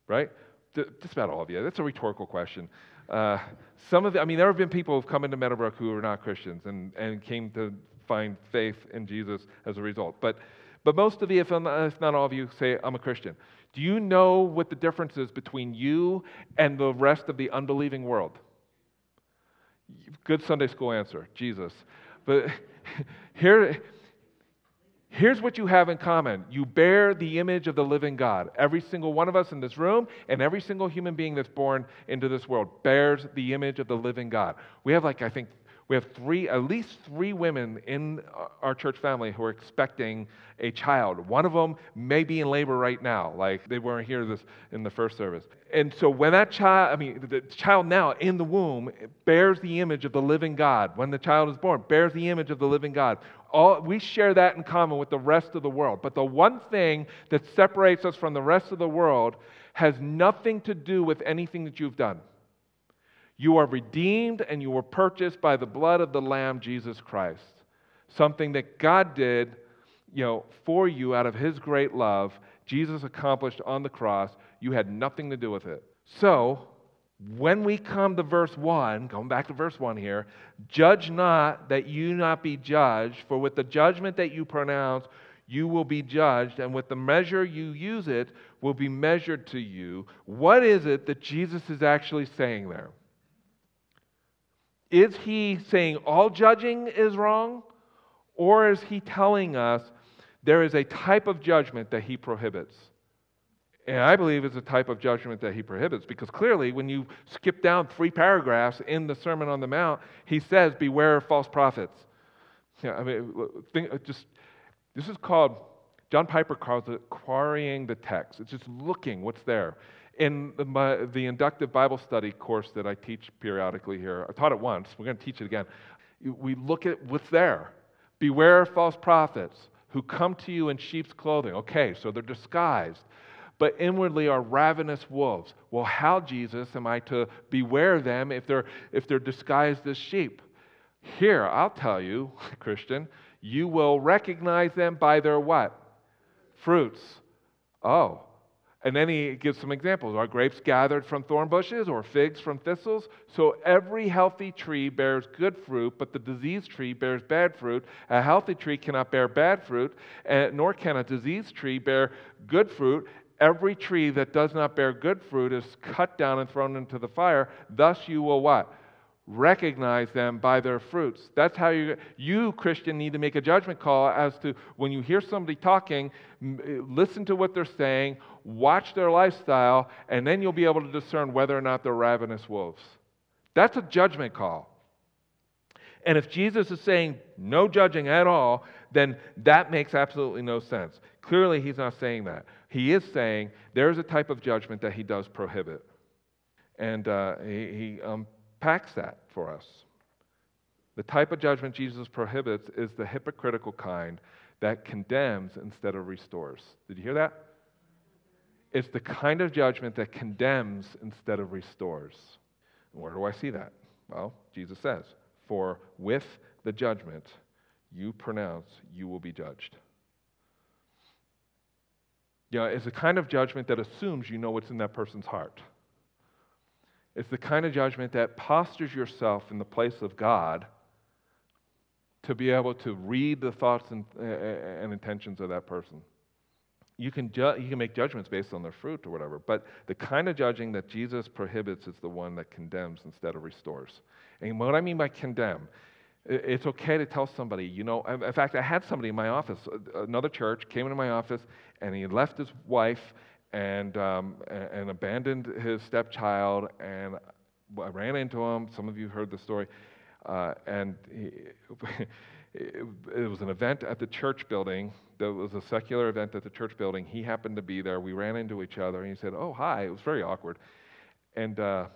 Right? 0.06 0.30
Just 0.74 1.12
about 1.12 1.30
all 1.30 1.42
of 1.42 1.50
you. 1.50 1.62
That's 1.62 1.80
a 1.80 1.82
rhetorical 1.82 2.26
question. 2.26 2.68
Uh, 3.08 3.38
some 3.90 4.04
of 4.04 4.12
the, 4.12 4.20
I 4.20 4.24
mean, 4.24 4.38
there 4.38 4.46
have 4.46 4.56
been 4.56 4.68
people 4.68 4.94
who've 4.94 5.10
come 5.10 5.24
into 5.24 5.36
Meadowbrook 5.36 5.76
who 5.76 5.92
are 5.96 6.02
not 6.02 6.22
Christians 6.22 6.66
and, 6.66 6.94
and 6.94 7.20
came 7.20 7.50
to 7.50 7.74
find 8.06 8.36
faith 8.52 8.76
in 8.92 9.06
Jesus 9.06 9.42
as 9.66 9.76
a 9.76 9.82
result. 9.82 10.16
But 10.20 10.38
but 10.88 10.96
most 10.96 11.20
of 11.20 11.30
you, 11.30 11.42
if 11.42 11.50
not 11.50 12.14
all 12.14 12.24
of 12.24 12.32
you, 12.32 12.48
say, 12.58 12.78
I'm 12.82 12.94
a 12.94 12.98
Christian. 12.98 13.36
Do 13.74 13.82
you 13.82 14.00
know 14.00 14.38
what 14.38 14.70
the 14.70 14.74
difference 14.74 15.18
is 15.18 15.30
between 15.30 15.74
you 15.74 16.24
and 16.56 16.78
the 16.78 16.94
rest 16.94 17.24
of 17.28 17.36
the 17.36 17.50
unbelieving 17.50 18.04
world? 18.04 18.38
Good 20.24 20.42
Sunday 20.44 20.66
school 20.66 20.90
answer 20.90 21.28
Jesus. 21.34 21.74
But 22.24 22.46
here, 23.34 23.82
here's 25.10 25.42
what 25.42 25.58
you 25.58 25.66
have 25.66 25.90
in 25.90 25.98
common 25.98 26.46
you 26.50 26.64
bear 26.64 27.12
the 27.12 27.38
image 27.38 27.66
of 27.66 27.76
the 27.76 27.84
living 27.84 28.16
God. 28.16 28.48
Every 28.56 28.80
single 28.80 29.12
one 29.12 29.28
of 29.28 29.36
us 29.36 29.52
in 29.52 29.60
this 29.60 29.76
room 29.76 30.08
and 30.30 30.40
every 30.40 30.62
single 30.62 30.88
human 30.88 31.14
being 31.14 31.34
that's 31.34 31.50
born 31.50 31.84
into 32.06 32.30
this 32.30 32.48
world 32.48 32.82
bears 32.82 33.26
the 33.34 33.52
image 33.52 33.78
of 33.78 33.88
the 33.88 33.94
living 33.94 34.30
God. 34.30 34.54
We 34.84 34.94
have, 34.94 35.04
like, 35.04 35.20
I 35.20 35.28
think, 35.28 35.48
we 35.88 35.96
have 35.96 36.06
three, 36.14 36.50
at 36.50 36.64
least 36.64 36.98
three 37.06 37.32
women 37.32 37.80
in 37.86 38.20
our 38.62 38.74
church 38.74 38.98
family 38.98 39.32
who 39.32 39.42
are 39.42 39.50
expecting 39.50 40.28
a 40.60 40.70
child. 40.70 41.26
One 41.26 41.46
of 41.46 41.54
them 41.54 41.76
may 41.94 42.24
be 42.24 42.40
in 42.40 42.50
labor 42.50 42.76
right 42.76 43.02
now, 43.02 43.32
like 43.36 43.66
they 43.70 43.78
weren't 43.78 44.06
here 44.06 44.26
this 44.26 44.40
in 44.72 44.82
the 44.82 44.90
first 44.90 45.16
service. 45.16 45.44
And 45.72 45.94
so 45.98 46.10
when 46.10 46.32
that 46.32 46.50
child, 46.50 46.92
I 46.92 46.96
mean, 46.96 47.26
the 47.30 47.40
child 47.40 47.86
now 47.86 48.12
in 48.12 48.36
the 48.36 48.44
womb 48.44 48.90
bears 49.24 49.60
the 49.60 49.80
image 49.80 50.04
of 50.04 50.12
the 50.12 50.20
living 50.20 50.54
God. 50.54 50.94
When 50.96 51.10
the 51.10 51.18
child 51.18 51.48
is 51.48 51.56
born, 51.56 51.82
bears 51.88 52.12
the 52.12 52.28
image 52.28 52.50
of 52.50 52.58
the 52.58 52.66
living 52.66 52.92
God. 52.92 53.18
All, 53.50 53.80
we 53.80 53.98
share 53.98 54.34
that 54.34 54.56
in 54.56 54.64
common 54.64 54.98
with 54.98 55.08
the 55.08 55.18
rest 55.18 55.54
of 55.54 55.62
the 55.62 55.70
world. 55.70 56.00
But 56.02 56.14
the 56.14 56.24
one 56.24 56.60
thing 56.70 57.06
that 57.30 57.42
separates 57.56 58.04
us 58.04 58.14
from 58.14 58.34
the 58.34 58.42
rest 58.42 58.72
of 58.72 58.78
the 58.78 58.88
world 58.88 59.36
has 59.72 59.94
nothing 60.00 60.60
to 60.62 60.74
do 60.74 61.02
with 61.02 61.22
anything 61.22 61.64
that 61.64 61.80
you've 61.80 61.96
done. 61.96 62.20
You 63.38 63.56
are 63.56 63.66
redeemed 63.66 64.42
and 64.42 64.60
you 64.60 64.70
were 64.70 64.82
purchased 64.82 65.40
by 65.40 65.56
the 65.56 65.66
blood 65.66 66.00
of 66.00 66.12
the 66.12 66.20
Lamb, 66.20 66.58
Jesus 66.60 67.00
Christ. 67.00 67.62
Something 68.08 68.52
that 68.52 68.78
God 68.78 69.14
did, 69.14 69.56
you 70.12 70.24
know, 70.24 70.44
for 70.64 70.88
you 70.88 71.14
out 71.14 71.24
of 71.24 71.34
his 71.34 71.58
great 71.60 71.94
love. 71.94 72.38
Jesus 72.66 73.04
accomplished 73.04 73.60
on 73.64 73.84
the 73.84 73.88
cross. 73.88 74.32
You 74.60 74.72
had 74.72 74.90
nothing 74.90 75.30
to 75.30 75.36
do 75.36 75.52
with 75.52 75.66
it. 75.66 75.84
So, 76.20 76.66
when 77.36 77.64
we 77.64 77.78
come 77.78 78.16
to 78.16 78.22
verse 78.22 78.56
1, 78.56 79.08
going 79.08 79.28
back 79.28 79.48
to 79.48 79.52
verse 79.52 79.78
1 79.78 79.96
here, 79.96 80.26
judge 80.68 81.10
not 81.10 81.68
that 81.68 81.86
you 81.86 82.14
not 82.14 82.42
be 82.42 82.56
judged, 82.56 83.18
for 83.28 83.38
with 83.38 83.56
the 83.56 83.64
judgment 83.64 84.16
that 84.16 84.32
you 84.32 84.44
pronounce, 84.44 85.06
you 85.46 85.66
will 85.66 85.84
be 85.84 86.02
judged, 86.02 86.60
and 86.60 86.72
with 86.72 86.88
the 86.88 86.96
measure 86.96 87.44
you 87.44 87.70
use 87.70 88.06
it 88.06 88.28
will 88.60 88.74
be 88.74 88.88
measured 88.88 89.46
to 89.48 89.58
you. 89.58 90.06
What 90.26 90.62
is 90.62 90.86
it 90.86 91.06
that 91.06 91.20
Jesus 91.20 91.62
is 91.70 91.82
actually 91.82 92.26
saying 92.36 92.68
there? 92.68 92.90
Is 94.90 95.16
he 95.18 95.58
saying 95.70 95.96
all 95.98 96.30
judging 96.30 96.88
is 96.88 97.16
wrong? 97.16 97.62
Or 98.34 98.70
is 98.70 98.80
he 98.82 99.00
telling 99.00 99.56
us 99.56 99.82
there 100.48 100.62
is 100.62 100.74
a 100.74 100.84
type 100.84 101.26
of 101.26 101.40
judgment 101.40 101.90
that 101.90 102.04
he 102.04 102.16
prohibits. 102.16 102.74
And 103.86 103.98
I 103.98 104.16
believe 104.16 104.44
it's 104.44 104.56
a 104.56 104.60
type 104.62 104.88
of 104.88 104.98
judgment 104.98 105.40
that 105.40 105.54
he 105.54 105.62
prohibits 105.62 106.04
because 106.04 106.30
clearly, 106.30 106.72
when 106.72 106.88
you 106.88 107.06
skip 107.26 107.62
down 107.62 107.88
three 107.88 108.10
paragraphs 108.10 108.80
in 108.86 109.06
the 109.06 109.14
Sermon 109.14 109.48
on 109.48 109.60
the 109.60 109.66
Mount, 109.66 110.00
he 110.26 110.40
says, 110.40 110.74
Beware 110.78 111.16
of 111.16 111.26
false 111.26 111.48
prophets. 111.48 111.98
Yeah, 112.82 112.92
I 112.92 113.02
mean, 113.02 113.32
think, 113.72 113.92
uh, 113.92 113.98
just 113.98 114.26
this 114.94 115.08
is 115.08 115.16
called, 115.20 115.56
John 116.10 116.26
Piper 116.26 116.54
calls 116.54 116.84
it 116.88 117.00
quarrying 117.10 117.86
the 117.86 117.94
text. 117.94 118.40
It's 118.40 118.50
just 118.50 118.68
looking 118.68 119.22
what's 119.22 119.42
there. 119.42 119.76
In 120.18 120.52
the, 120.56 120.64
my, 120.64 120.96
the 121.06 121.26
inductive 121.26 121.72
Bible 121.72 121.98
study 121.98 122.32
course 122.32 122.70
that 122.74 122.86
I 122.86 122.94
teach 122.94 123.30
periodically 123.40 123.98
here, 123.98 124.26
I 124.28 124.32
taught 124.32 124.52
it 124.52 124.58
once, 124.58 124.88
we're 124.98 125.04
going 125.04 125.16
to 125.16 125.24
teach 125.24 125.40
it 125.40 125.44
again. 125.44 125.64
We 126.24 126.56
look 126.56 126.86
at 126.86 127.04
what's 127.06 127.30
there. 127.30 127.72
Beware 128.18 128.62
of 128.62 128.70
false 128.70 128.96
prophets 129.00 129.56
who 129.90 130.02
come 130.02 130.34
to 130.34 130.52
you 130.52 130.70
in 130.70 130.76
sheep's 130.76 131.12
clothing. 131.12 131.54
Okay, 131.54 131.94
so 132.02 132.10
they're 132.10 132.22
disguised 132.22 133.00
but 133.58 133.74
inwardly 133.78 134.28
are 134.28 134.40
ravenous 134.40 135.04
wolves. 135.10 135.52
Well, 135.70 135.84
how, 135.84 136.20
Jesus, 136.20 136.68
am 136.74 136.86
I 136.86 137.00
to 137.00 137.26
beware 137.50 138.00
them 138.00 138.32
if 138.32 138.46
they're, 138.46 138.64
if 138.92 139.08
they're 139.08 139.18
disguised 139.18 139.86
as 139.86 139.96
sheep? 139.96 140.40
Here, 141.18 141.46
I'll 141.46 141.70
tell 141.70 142.00
you, 142.00 142.30
Christian, 142.60 143.08
you 143.40 143.68
will 143.68 144.00
recognize 144.00 144.72
them 144.74 144.94
by 144.94 145.20
their 145.20 145.40
what? 145.40 145.80
Fruits. 146.64 147.00
Oh. 147.82 148.22
And 148.84 148.94
then 148.94 149.08
he 149.08 149.34
gives 149.34 149.58
some 149.58 149.72
examples. 149.72 150.14
Are 150.14 150.28
grapes 150.28 150.60
gathered 150.60 151.04
from 151.04 151.24
thorn 151.24 151.48
bushes 151.48 151.88
or 151.88 152.04
figs 152.04 152.38
from 152.38 152.58
thistles? 152.58 153.08
So 153.26 153.56
every 153.64 154.06
healthy 154.06 154.52
tree 154.52 154.88
bears 154.88 155.26
good 155.36 155.56
fruit, 155.58 155.94
but 155.98 156.12
the 156.12 156.20
diseased 156.20 156.70
tree 156.70 156.92
bears 156.92 157.22
bad 157.22 157.56
fruit. 157.56 157.84
A 158.08 158.22
healthy 158.22 158.54
tree 158.54 158.78
cannot 158.78 159.10
bear 159.10 159.26
bad 159.26 159.64
fruit, 159.64 159.96
nor 160.52 160.72
can 160.74 160.96
a 160.96 161.02
diseased 161.02 161.56
tree 161.56 161.80
bear 161.80 162.12
good 162.46 162.70
fruit. 162.70 163.08
Every 163.40 163.74
tree 163.74 164.10
that 164.10 164.32
does 164.32 164.54
not 164.54 164.76
bear 164.76 164.92
good 164.92 165.22
fruit 165.22 165.52
is 165.52 165.64
cut 165.82 166.16
down 166.16 166.38
and 166.38 166.48
thrown 166.48 166.76
into 166.76 167.00
the 167.00 167.08
fire. 167.08 167.48
Thus 167.70 168.06
you 168.06 168.22
will 168.22 168.42
what? 168.42 168.72
Recognize 169.30 170.08
them 170.14 170.38
by 170.38 170.58
their 170.58 170.80
fruits. 170.80 171.28
That's 171.36 171.54
how 171.54 171.68
you, 171.68 171.96
you, 172.16 172.52
Christian, 172.52 172.96
need 172.96 173.12
to 173.12 173.18
make 173.18 173.34
a 173.34 173.42
judgment 173.42 173.78
call 173.78 174.08
as 174.08 174.32
to 174.38 174.54
when 174.76 174.90
you 174.90 175.02
hear 175.02 175.20
somebody 175.20 175.54
talking, 175.54 176.10
listen 176.40 177.26
to 177.26 177.36
what 177.36 177.54
they're 177.54 177.66
saying, 177.66 178.16
watch 178.44 178.94
their 178.94 179.10
lifestyle, 179.10 179.90
and 180.08 180.26
then 180.26 180.40
you'll 180.40 180.52
be 180.52 180.64
able 180.64 180.80
to 180.80 180.90
discern 180.90 181.34
whether 181.34 181.56
or 181.56 181.60
not 181.60 181.82
they're 181.82 181.92
ravenous 181.92 182.48
wolves. 182.48 182.80
That's 183.54 183.76
a 183.76 183.82
judgment 183.82 184.32
call. 184.32 184.74
And 186.06 186.16
if 186.16 186.30
Jesus 186.30 186.70
is 186.70 186.80
saying 186.80 187.18
no 187.36 187.68
judging 187.68 188.08
at 188.08 188.26
all, 188.26 188.64
then 188.92 189.18
that 189.38 189.70
makes 189.70 189.92
absolutely 189.92 190.40
no 190.40 190.58
sense. 190.58 190.98
Clearly, 191.20 191.60
he's 191.60 191.76
not 191.76 192.00
saying 192.00 192.24
that. 192.24 192.46
He 192.70 192.94
is 192.94 193.04
saying 193.12 193.50
there's 193.74 193.98
a 193.98 194.02
type 194.02 194.30
of 194.30 194.40
judgment 194.40 194.80
that 194.80 194.94
he 194.94 195.02
does 195.02 195.28
prohibit. 195.28 195.84
And 196.78 197.06
uh, 197.08 197.36
he, 197.44 197.98
he 197.98 198.00
unpacks 198.60 198.92
that 198.94 199.18
for 199.32 199.52
us. 199.52 199.64
The 200.96 201.02
type 201.04 201.30
of 201.30 201.40
judgment 201.40 201.74
Jesus 201.74 202.08
prohibits 202.08 202.68
is 202.76 202.90
the 202.96 203.06
hypocritical 203.06 203.72
kind 203.72 204.20
that 204.60 204.84
condemns 204.84 205.52
instead 205.62 205.94
of 205.94 206.08
restores. 206.08 206.60
Did 206.88 206.96
you 206.96 207.04
hear 207.04 207.14
that? 207.14 207.32
It's 208.72 208.88
the 208.88 209.00
kind 209.00 209.40
of 209.40 209.52
judgment 209.52 209.94
that 209.96 210.12
condemns 210.12 210.86
instead 211.02 211.38
of 211.38 211.52
restores. 211.52 212.14
Where 212.92 213.12
do 213.12 213.24
I 213.24 213.32
see 213.32 213.50
that? 213.50 213.72
Well, 214.08 214.34
Jesus 214.54 214.78
says, 214.82 215.04
For 215.46 215.78
with 215.98 216.24
the 216.64 216.72
judgment 216.72 217.26
you 217.94 218.12
pronounce, 218.12 218.68
you 218.92 219.06
will 219.06 219.20
be 219.20 219.32
judged. 219.32 219.76
Know, 222.50 222.64
it's 222.64 222.86
a 222.86 222.90
kind 222.90 223.18
of 223.18 223.28
judgment 223.28 223.68
that 223.68 223.78
assumes 223.78 224.28
you 224.28 224.38
know 224.38 224.50
what's 224.50 224.70
in 224.70 224.78
that 224.78 224.94
person's 224.94 225.26
heart. 225.26 225.60
It's 227.16 227.28
the 227.28 227.38
kind 227.38 227.66
of 227.66 227.72
judgment 227.72 228.12
that 228.12 228.36
postures 228.36 228.94
yourself 228.94 229.50
in 229.50 229.58
the 229.58 229.64
place 229.64 230.02
of 230.02 230.16
God 230.16 230.66
to 232.24 232.34
be 232.34 232.50
able 232.50 232.74
to 232.74 232.94
read 232.94 233.40
the 233.40 233.52
thoughts 233.52 233.90
and, 233.90 234.04
uh, 234.18 234.22
and 234.22 234.92
intentions 234.92 235.40
of 235.40 235.48
that 235.48 235.66
person. 235.66 236.00
You 236.96 237.10
can, 237.10 237.30
ju- 237.30 237.54
you 237.58 237.68
can 237.68 237.78
make 237.78 237.94
judgments 237.94 238.28
based 238.28 238.52
on 238.52 238.62
their 238.62 238.72
fruit 238.72 239.06
or 239.06 239.10
whatever, 239.10 239.38
but 239.38 239.66
the 239.86 239.94
kind 239.94 240.28
of 240.28 240.36
judging 240.36 240.72
that 240.72 240.88
Jesus 240.88 241.28
prohibits 241.28 241.86
is 241.86 241.94
the 242.00 242.08
one 242.08 242.34
that 242.36 242.50
condemns 242.50 243.00
instead 243.04 243.36
of 243.36 243.44
restores. 243.44 244.00
And 244.40 244.58
what 244.58 244.74
I 244.74 244.80
mean 244.80 244.96
by 244.96 245.08
condemn 245.08 245.68
it's 246.28 246.66
okay 246.66 246.98
to 246.98 247.06
tell 247.06 247.26
somebody, 247.26 247.64
you 247.64 247.84
know. 247.84 248.02
In 248.02 248.32
fact, 248.32 248.54
I 248.54 248.60
had 248.60 248.84
somebody 248.84 249.08
in 249.08 249.14
my 249.14 249.28
office, 249.28 249.58
another 249.94 250.28
church, 250.28 250.68
came 250.68 250.84
into 250.84 250.94
my 250.94 251.10
office, 251.10 251.40
and 251.80 251.94
he 251.94 252.06
left 252.06 252.36
his 252.36 252.48
wife 252.66 253.14
and, 253.52 253.96
um, 253.96 254.36
and 254.48 254.90
abandoned 254.90 255.46
his 255.46 255.82
stepchild. 255.82 256.68
And 256.80 257.16
I 257.80 257.88
ran 257.88 258.16
into 258.16 258.42
him. 258.42 258.68
Some 258.74 258.88
of 258.88 258.98
you 258.98 259.08
heard 259.08 259.30
the 259.30 259.38
story. 259.38 259.66
Uh, 260.26 260.54
and 260.66 260.96
he, 261.10 261.30
it 262.54 263.28
was 263.28 263.40
an 263.40 263.50
event 263.50 263.82
at 263.82 263.98
the 263.98 264.06
church 264.06 264.48
building. 264.48 264.92
There 265.18 265.32
was 265.32 265.54
a 265.54 265.62
secular 265.62 266.08
event 266.08 266.34
at 266.34 266.44
the 266.44 266.50
church 266.50 266.76
building. 266.76 267.04
He 267.04 267.22
happened 267.22 267.56
to 267.56 267.62
be 267.62 267.82
there. 267.82 268.00
We 268.00 268.12
ran 268.12 268.36
into 268.36 268.62
each 268.62 268.78
other, 268.78 269.02
and 269.02 269.14
he 269.14 269.20
said, 269.20 269.32
"Oh, 269.34 269.52
hi." 269.52 269.86
It 269.86 269.90
was 269.90 270.00
very 270.00 270.22
awkward. 270.22 270.58
And 271.36 271.58
uh, 271.58 271.86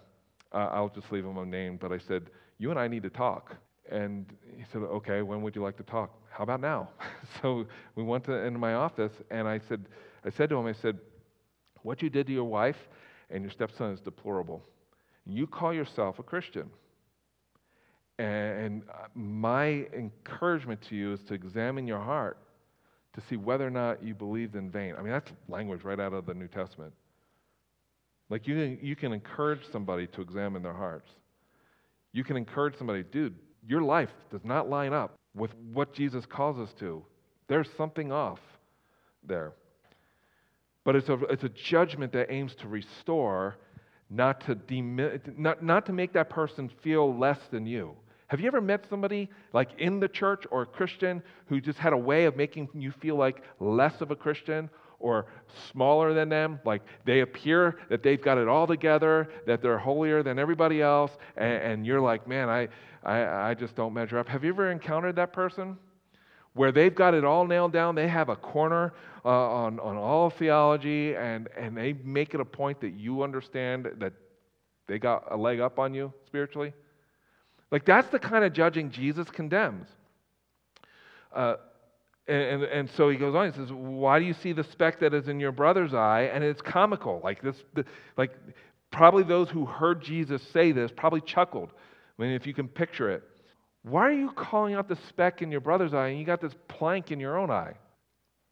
I'll 0.53 0.89
just 0.89 1.11
leave 1.13 1.25
him 1.25 1.39
unnamed, 1.39 1.81
but 1.81 1.93
I 1.93 1.99
said, 1.99 2.31
"You 2.59 2.71
and 2.71 2.79
I 2.79 2.89
need 2.89 3.03
to 3.05 3.11
talk." 3.11 3.57
And 3.91 4.27
he 4.57 4.65
said, 4.73 4.83
Okay, 4.83 5.23
when 5.23 5.43
would 5.43 5.57
you 5.57 5.63
like 5.63 5.77
to 5.77 5.83
talk? 5.83 6.11
How 6.31 6.45
about 6.45 6.61
now? 6.61 6.89
so 7.43 7.67
we 7.95 8.03
went 8.03 8.25
to, 8.25 8.33
into 8.33 8.59
my 8.59 8.75
office, 8.75 9.13
and 9.31 9.49
I 9.49 9.61
said, 9.69 9.87
I 10.25 10.31
said 10.31 10.49
to 10.51 10.57
him, 10.57 10.67
I 10.67 10.73
said, 10.73 10.99
What 11.83 12.03
you 12.03 12.11
did 12.11 12.27
to 12.27 12.33
your 12.33 12.45
wife 12.45 12.77
and 13.31 13.43
your 13.43 13.51
stepson 13.51 13.93
is 13.93 14.01
deplorable. 14.01 14.63
You 15.27 15.47
call 15.47 15.73
yourself 15.73 16.19
a 16.19 16.23
Christian. 16.23 16.71
And 18.19 18.83
uh, 18.89 19.07
my 19.15 19.87
encouragement 19.95 20.81
to 20.89 20.97
you 20.97 21.13
is 21.13 21.21
to 21.29 21.35
examine 21.35 21.87
your 21.87 22.01
heart 22.01 22.39
to 23.15 23.23
see 23.29 23.37
whether 23.37 23.67
or 23.67 23.71
not 23.71 24.03
you 24.03 24.15
believed 24.15 24.55
in 24.57 24.71
vain. 24.71 24.95
I 24.99 25.03
mean, 25.03 25.13
that's 25.13 25.31
language 25.49 25.83
right 25.85 26.01
out 26.01 26.13
of 26.13 26.27
the 26.27 26.35
New 26.35 26.49
Testament. 26.49 26.93
Like, 28.31 28.47
you, 28.47 28.79
you 28.81 28.97
can 28.97 29.13
encourage 29.13 29.61
somebody 29.71 30.07
to 30.09 30.23
examine 30.23 30.63
their 30.63 30.73
hearts. 30.73 31.11
You 32.13 32.25
can 32.25 32.37
encourage 32.37 32.77
somebody, 32.79 33.03
dude, 33.03 33.35
your 33.67 33.83
life 33.83 34.11
does 34.31 34.45
not 34.45 34.69
line 34.69 34.93
up 34.93 35.15
with 35.35 35.51
what 35.73 35.93
Jesus 35.93 36.25
calls 36.27 36.59
us 36.59 36.75
to. 36.79 37.05
There's 37.49 37.69
something 37.77 38.13
off 38.13 38.41
there. 39.27 39.53
But 40.85 40.97
it's 40.97 41.09
a, 41.09 41.15
it's 41.31 41.45
a 41.45 41.49
judgment 41.49 42.13
that 42.13 42.31
aims 42.31 42.55
to 42.57 42.69
restore, 42.69 43.57
not 44.11 44.41
to, 44.47 44.55
demi- 44.55 45.21
not, 45.37 45.63
not 45.63 45.87
to 45.87 45.93
make 45.93 46.13
that 46.15 46.31
person 46.31 46.71
feel 46.83 47.17
less 47.17 47.39
than 47.51 47.67
you. 47.67 47.95
Have 48.27 48.41
you 48.41 48.47
ever 48.47 48.61
met 48.61 48.87
somebody 48.89 49.29
like 49.53 49.69
in 49.79 50.01
the 50.01 50.09
church 50.09 50.45
or 50.51 50.63
a 50.63 50.67
Christian 50.67 51.23
who 51.47 51.61
just 51.61 51.79
had 51.79 51.93
a 51.93 51.99
way 51.99 52.25
of 52.25 52.37
making 52.37 52.69
you 52.75 52.91
feel 52.91 53.17
like 53.17 53.43
less 53.61 54.01
of 54.01 54.11
a 54.11 54.17
Christian 54.17 54.71
or 55.03 55.27
smaller 55.71 56.15
than 56.15 56.29
them. 56.31 56.59
Like 56.65 56.83
they 57.05 57.21
appear 57.21 57.77
that 57.91 58.03
they've 58.03 58.23
got 58.23 58.39
it 58.39 58.49
all 58.49 58.67
together, 58.67 59.29
that 59.47 59.61
they're 59.61 59.79
holier 59.79 60.23
than 60.23 60.39
everybody 60.39 60.81
else, 60.81 61.11
and, 61.37 61.63
and 61.63 61.87
you're 61.87 62.01
like, 62.01 62.27
man, 62.27 62.49
I, 62.49 62.69
I, 63.03 63.51
I 63.51 63.55
just 63.55 63.75
don't 63.75 63.93
measure 63.93 64.19
up. 64.19 64.29
Have 64.29 64.45
you 64.45 64.51
ever 64.51 64.71
encountered 64.71 65.17
that 65.17 65.33
person? 65.33 65.77
Where 66.55 66.71
they've 66.71 66.95
got 66.95 67.15
it 67.15 67.25
all 67.25 67.47
nailed 67.47 67.73
down, 67.73 67.95
they 67.95 68.09
have 68.09 68.29
a 68.29 68.37
corner 68.37 68.93
uh, 69.25 69.29
on, 69.29 69.81
on 69.81 69.97
all 69.97 70.31
theology, 70.31 71.15
and, 71.15 71.49
and 71.57 71.77
they 71.77 71.95
make 71.95 72.35
it 72.35 72.41
a 72.41 72.45
point 72.45 72.81
that 72.83 72.93
you 72.93 73.23
understand 73.23 73.89
that 73.99 74.13
they 74.87 74.99
got 74.99 75.25
a 75.31 75.37
leg 75.37 75.61
up 75.61 75.79
on 75.79 75.95
you 75.95 76.13
spiritually. 76.27 76.75
Like, 77.71 77.87
that's 77.87 78.09
the 78.09 78.19
kind 78.19 78.45
of 78.45 78.53
judging 78.53 78.91
Jesus 78.91 79.31
condemns. 79.31 79.89
Uh, 81.35 81.57
and, 82.29 82.43
and, 82.43 82.63
and, 82.65 82.91
so 82.91 83.09
he 83.09 83.17
goes 83.17 83.35
on, 83.35 83.51
he 83.51 83.57
says, 83.57 83.73
Why 83.73 84.19
do 84.19 84.25
you 84.25 84.35
see 84.35 84.53
the 84.53 84.65
speck 84.65 85.01
that 85.01 85.15
is 85.15 85.29
in 85.29 85.41
your 85.41 85.53
brother's 85.53 85.95
eye? 85.95 86.31
And 86.33 86.45
it's 86.45 86.61
comical. 86.61 87.21
Like 87.25 87.43
this, 87.43 87.57
the, 87.75 87.85
like 88.17 88.33
probably 88.91 89.25
those 89.25 89.49
who 89.49 89.65
heard 89.65 90.03
Jesus 90.03 90.43
say 90.53 90.71
this 90.71 90.93
probably 90.95 91.23
chuckled. 91.23 91.71
I 92.19 92.23
mean, 92.23 92.33
if 92.33 92.47
you 92.47 92.55
can 92.55 92.69
picture 92.69 93.11
it. 93.11 93.25
Why 93.83 94.03
are 94.03 94.13
you 94.13 94.31
calling 94.31 94.75
out 94.75 94.89
the 94.89 94.99
speck 95.09 95.43
in 95.43 95.51
your 95.51 95.61
brother's 95.61 95.93
eye 95.93 96.09
and 96.09 96.19
you 96.19 96.25
got 96.25 96.41
this 96.41 96.55
plank 96.69 97.11
in 97.11 97.19
your 97.19 97.39
own 97.39 97.51
eye? 97.51 97.75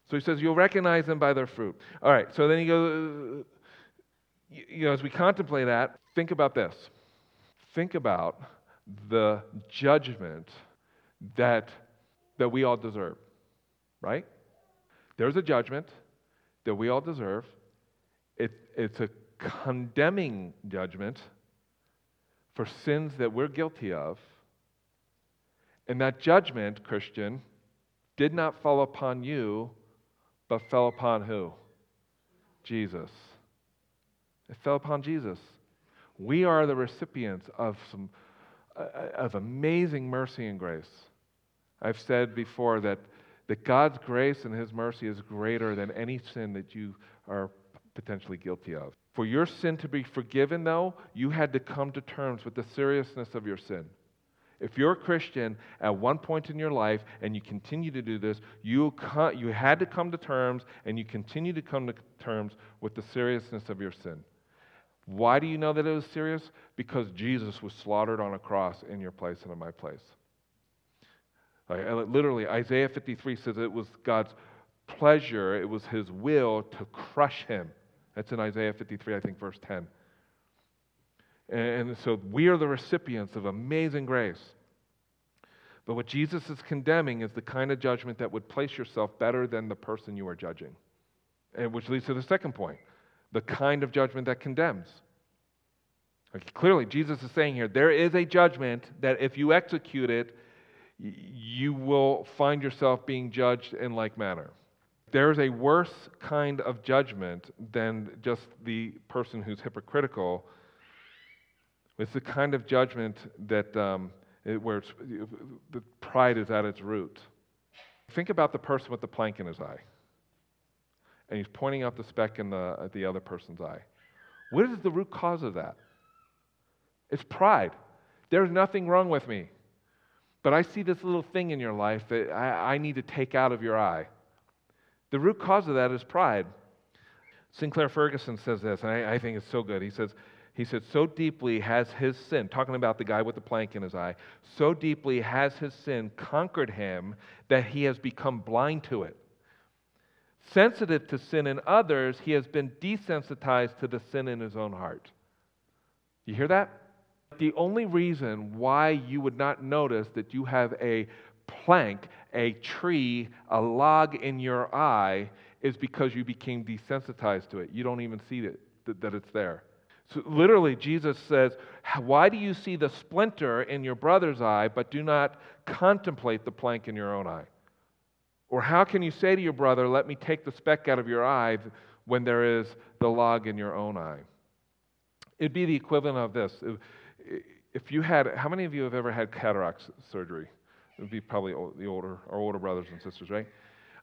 So 0.09 0.17
he 0.17 0.21
says, 0.21 0.41
You'll 0.41 0.55
recognize 0.55 1.05
them 1.05 1.19
by 1.19 1.33
their 1.33 1.47
fruit. 1.47 1.75
All 2.01 2.11
right, 2.11 2.27
so 2.35 2.47
then 2.47 2.59
he 2.59 2.65
goes, 2.65 3.39
uh, 3.39 3.43
you 4.49 4.85
know, 4.85 4.91
as 4.91 5.01
we 5.01 5.09
contemplate 5.09 5.67
that, 5.67 5.97
think 6.15 6.31
about 6.31 6.53
this. 6.53 6.75
Think 7.73 7.95
about 7.95 8.41
the 9.09 9.41
judgment 9.69 10.49
that, 11.37 11.69
that 12.37 12.49
we 12.49 12.65
all 12.65 12.75
deserve 12.75 13.15
right? 14.01 14.25
There's 15.17 15.35
a 15.35 15.41
judgment 15.41 15.87
that 16.65 16.75
we 16.75 16.89
all 16.89 17.01
deserve. 17.01 17.45
It, 18.37 18.51
it's 18.75 18.99
a 18.99 19.09
condemning 19.37 20.53
judgment 20.67 21.19
for 22.55 22.65
sins 22.83 23.13
that 23.19 23.31
we're 23.31 23.47
guilty 23.47 23.93
of. 23.93 24.17
And 25.91 25.99
that 25.99 26.21
judgment, 26.21 26.85
Christian, 26.85 27.41
did 28.15 28.33
not 28.33 28.61
fall 28.63 28.81
upon 28.81 29.25
you 29.25 29.71
but 30.47 30.61
fell 30.69 30.87
upon 30.87 31.21
who? 31.21 31.51
Jesus. 32.63 33.09
It 34.49 34.55
fell 34.63 34.77
upon 34.77 35.01
Jesus. 35.01 35.37
We 36.17 36.45
are 36.45 36.65
the 36.65 36.77
recipients 36.77 37.49
of 37.57 37.77
some 37.91 38.09
uh, 38.77 38.85
of 39.15 39.35
amazing 39.35 40.09
mercy 40.09 40.47
and 40.47 40.57
grace. 40.57 40.87
I've 41.81 41.99
said 41.99 42.35
before 42.35 42.79
that, 42.79 42.99
that 43.47 43.65
God's 43.65 43.97
grace 44.05 44.45
and 44.45 44.55
His 44.55 44.71
mercy 44.71 45.09
is 45.09 45.19
greater 45.19 45.75
than 45.75 45.91
any 45.91 46.21
sin 46.33 46.53
that 46.53 46.73
you 46.73 46.95
are 47.27 47.51
potentially 47.95 48.37
guilty 48.37 48.75
of. 48.75 48.93
For 49.13 49.25
your 49.25 49.45
sin 49.45 49.75
to 49.79 49.89
be 49.89 50.03
forgiven, 50.03 50.63
though, 50.63 50.93
you 51.13 51.31
had 51.31 51.51
to 51.51 51.59
come 51.59 51.91
to 51.91 51.99
terms 51.99 52.45
with 52.45 52.55
the 52.55 52.63
seriousness 52.75 53.35
of 53.35 53.45
your 53.45 53.57
sin. 53.57 53.83
If 54.61 54.77
you're 54.77 54.91
a 54.91 54.95
Christian 54.95 55.57
at 55.81 55.97
one 55.97 56.19
point 56.19 56.49
in 56.51 56.59
your 56.59 56.71
life 56.71 57.01
and 57.21 57.35
you 57.35 57.41
continue 57.41 57.89
to 57.91 58.01
do 58.01 58.19
this, 58.19 58.39
you, 58.61 58.93
you 59.35 59.47
had 59.47 59.79
to 59.79 59.85
come 59.85 60.11
to 60.11 60.17
terms 60.17 60.63
and 60.85 60.97
you 60.99 61.03
continue 61.03 61.51
to 61.51 61.61
come 61.61 61.87
to 61.87 61.95
terms 62.19 62.53
with 62.79 62.93
the 62.93 63.03
seriousness 63.13 63.63
of 63.69 63.81
your 63.81 63.91
sin. 63.91 64.23
Why 65.05 65.39
do 65.39 65.47
you 65.47 65.57
know 65.57 65.73
that 65.73 65.85
it 65.85 65.91
was 65.91 66.05
serious? 66.13 66.43
Because 66.75 67.09
Jesus 67.15 67.61
was 67.61 67.73
slaughtered 67.83 68.19
on 68.19 68.35
a 68.35 68.39
cross 68.39 68.77
in 68.87 69.01
your 69.01 69.11
place 69.11 69.37
and 69.43 69.51
in 69.51 69.57
my 69.57 69.71
place. 69.71 69.99
Like, 71.67 71.79
literally, 72.07 72.47
Isaiah 72.47 72.89
53 72.89 73.35
says 73.37 73.57
it 73.57 73.71
was 73.71 73.87
God's 74.03 74.33
pleasure, 74.87 75.59
it 75.59 75.67
was 75.67 75.85
his 75.85 76.11
will 76.11 76.63
to 76.63 76.85
crush 76.91 77.45
him. 77.47 77.71
That's 78.15 78.31
in 78.31 78.39
Isaiah 78.39 78.73
53, 78.73 79.15
I 79.15 79.19
think, 79.21 79.39
verse 79.39 79.57
10. 79.67 79.87
And 81.51 81.97
so 82.05 82.19
we 82.31 82.47
are 82.47 82.57
the 82.57 82.67
recipients 82.67 83.35
of 83.35 83.45
amazing 83.45 84.05
grace. 84.05 84.41
But 85.85 85.95
what 85.95 86.07
Jesus 86.07 86.49
is 86.49 86.59
condemning 86.67 87.21
is 87.21 87.31
the 87.31 87.41
kind 87.41 87.71
of 87.71 87.79
judgment 87.79 88.17
that 88.19 88.31
would 88.31 88.47
place 88.47 88.77
yourself 88.77 89.19
better 89.19 89.47
than 89.47 89.67
the 89.67 89.75
person 89.75 90.15
you 90.15 90.27
are 90.27 90.35
judging. 90.35 90.73
And 91.55 91.73
which 91.73 91.89
leads 91.89 92.05
to 92.05 92.13
the 92.13 92.23
second 92.23 92.55
point 92.55 92.79
the 93.33 93.41
kind 93.41 93.83
of 93.83 93.91
judgment 93.91 94.27
that 94.27 94.39
condemns. 94.39 94.87
Okay, 96.35 96.49
clearly, 96.53 96.85
Jesus 96.85 97.21
is 97.21 97.31
saying 97.31 97.55
here 97.55 97.67
there 97.67 97.91
is 97.91 98.13
a 98.15 98.25
judgment 98.25 98.83
that 99.01 99.21
if 99.21 99.37
you 99.37 99.53
execute 99.53 100.09
it, 100.09 100.35
you 100.99 101.73
will 101.73 102.27
find 102.37 102.61
yourself 102.61 103.05
being 103.05 103.31
judged 103.31 103.73
in 103.73 103.93
like 103.93 104.17
manner. 104.17 104.51
There 105.11 105.31
is 105.31 105.39
a 105.39 105.49
worse 105.49 105.93
kind 106.21 106.61
of 106.61 106.83
judgment 106.83 107.53
than 107.73 108.11
just 108.21 108.43
the 108.63 108.91
person 109.09 109.41
who's 109.41 109.59
hypocritical. 109.59 110.45
It's 111.97 112.13
the 112.13 112.21
kind 112.21 112.53
of 112.53 112.65
judgment 112.65 113.17
that 113.47 113.75
um, 113.77 114.11
where 114.43 114.81
the 115.71 115.81
pride 115.99 116.37
is 116.37 116.49
at 116.49 116.65
its 116.65 116.81
root. 116.81 117.19
Think 118.15 118.29
about 118.29 118.51
the 118.51 118.59
person 118.59 118.91
with 118.91 119.01
the 119.01 119.07
plank 119.07 119.39
in 119.39 119.45
his 119.45 119.59
eye 119.59 119.79
and 121.31 121.37
he's 121.37 121.47
pointing 121.51 121.81
out 121.81 121.95
the 121.95 122.03
speck 122.03 122.37
in 122.37 122.49
the, 122.49 122.57
uh, 122.57 122.89
the 122.91 123.05
other 123.05 123.21
person's 123.21 123.61
eye. 123.61 123.79
What 124.51 124.69
is 124.69 124.77
the 124.83 124.91
root 124.91 125.09
cause 125.09 125.43
of 125.43 125.53
that? 125.53 125.77
It's 127.09 127.23
pride. 127.23 127.71
There's 128.29 128.51
nothing 128.51 128.87
wrong 128.87 129.09
with 129.09 129.27
me. 129.27 129.49
But 130.43 130.53
I 130.53 130.61
see 130.61 130.83
this 130.83 131.01
little 131.03 131.23
thing 131.23 131.51
in 131.51 131.59
your 131.59 131.71
life 131.71 132.03
that 132.09 132.31
I, 132.31 132.73
I 132.73 132.77
need 132.77 132.95
to 132.95 133.01
take 133.01 133.33
out 133.33 133.53
of 133.53 133.63
your 133.63 133.79
eye. 133.79 134.07
The 135.11 135.19
root 135.19 135.39
cause 135.39 135.69
of 135.69 135.75
that 135.75 135.91
is 135.91 136.03
pride. 136.03 136.47
Sinclair 137.53 137.87
Ferguson 137.87 138.37
says 138.37 138.61
this, 138.61 138.81
and 138.81 138.91
I, 138.91 139.13
I 139.13 139.19
think 139.19 139.37
it's 139.37 139.49
so 139.49 139.63
good. 139.63 139.81
He 139.81 139.89
says, 139.89 140.13
he 140.61 140.65
said, 140.65 140.83
So 140.91 141.05
deeply 141.05 141.59
has 141.59 141.91
his 141.91 142.17
sin, 142.17 142.47
talking 142.47 142.75
about 142.75 142.97
the 142.97 143.03
guy 143.03 143.21
with 143.21 143.35
the 143.35 143.41
plank 143.41 143.75
in 143.75 143.83
his 143.83 143.95
eye, 143.95 144.15
so 144.57 144.73
deeply 144.73 145.21
has 145.21 145.53
his 145.55 145.73
sin 145.73 146.11
conquered 146.15 146.69
him 146.69 147.15
that 147.49 147.65
he 147.65 147.83
has 147.83 147.97
become 147.97 148.39
blind 148.39 148.83
to 148.85 149.03
it 149.03 149.17
sensitive 150.53 151.07
to 151.07 151.17
sin 151.17 151.47
in 151.47 151.59
others, 151.65 152.17
he 152.23 152.31
has 152.31 152.47
been 152.47 152.69
desensitized 152.81 153.77
to 153.79 153.87
the 153.87 154.01
sin 154.11 154.27
in 154.27 154.39
his 154.39 154.55
own 154.55 154.71
heart. 154.71 155.09
You 156.25 156.35
hear 156.35 156.47
that? 156.47 156.69
The 157.37 157.53
only 157.53 157.85
reason 157.85 158.57
why 158.57 158.89
you 158.89 159.21
would 159.21 159.37
not 159.37 159.63
notice 159.63 160.07
that 160.13 160.33
you 160.33 160.45
have 160.45 160.73
a 160.81 161.07
plank, 161.47 162.07
a 162.33 162.53
tree, 162.53 163.29
a 163.49 163.59
log 163.59 164.15
in 164.15 164.39
your 164.39 164.73
eye 164.75 165.29
is 165.61 165.77
because 165.77 166.13
you 166.13 166.25
became 166.25 166.63
desensitized 166.65 167.49
to 167.49 167.59
it. 167.59 167.69
You 167.71 167.83
don't 167.83 168.01
even 168.01 168.19
see 168.29 168.39
it, 168.39 168.59
that 169.01 169.13
it's 169.13 169.31
there. 169.31 169.63
So 170.13 170.21
literally, 170.25 170.75
Jesus 170.75 171.17
says, 171.27 171.53
Why 171.99 172.29
do 172.29 172.37
you 172.37 172.53
see 172.53 172.75
the 172.75 172.89
splinter 172.89 173.63
in 173.63 173.83
your 173.83 173.95
brother's 173.95 174.41
eye, 174.41 174.67
but 174.67 174.91
do 174.91 175.03
not 175.03 175.39
contemplate 175.65 176.45
the 176.45 176.51
plank 176.51 176.87
in 176.87 176.95
your 176.95 177.15
own 177.15 177.27
eye? 177.27 177.45
Or 178.49 178.61
how 178.61 178.83
can 178.83 179.01
you 179.01 179.11
say 179.11 179.35
to 179.35 179.41
your 179.41 179.53
brother, 179.53 179.87
Let 179.87 180.07
me 180.07 180.15
take 180.15 180.43
the 180.43 180.51
speck 180.51 180.87
out 180.87 180.99
of 180.99 181.07
your 181.07 181.25
eye, 181.25 181.57
when 182.05 182.23
there 182.23 182.59
is 182.59 182.67
the 182.99 183.07
log 183.07 183.47
in 183.47 183.57
your 183.57 183.75
own 183.75 183.97
eye? 183.97 184.19
It'd 185.39 185.53
be 185.53 185.65
the 185.65 185.75
equivalent 185.75 186.17
of 186.17 186.33
this. 186.33 186.53
If 187.73 187.91
you 187.91 188.01
had, 188.01 188.27
how 188.35 188.49
many 188.49 188.65
of 188.65 188.73
you 188.73 188.83
have 188.83 188.93
ever 188.93 189.11
had 189.11 189.31
cataract 189.31 189.89
surgery? 190.11 190.47
It 190.97 191.01
would 191.01 191.11
be 191.11 191.21
probably 191.21 191.53
the 191.77 191.85
older, 191.85 192.19
our 192.29 192.37
older 192.37 192.59
brothers 192.59 192.87
and 192.91 193.01
sisters, 193.01 193.29
right? 193.29 193.47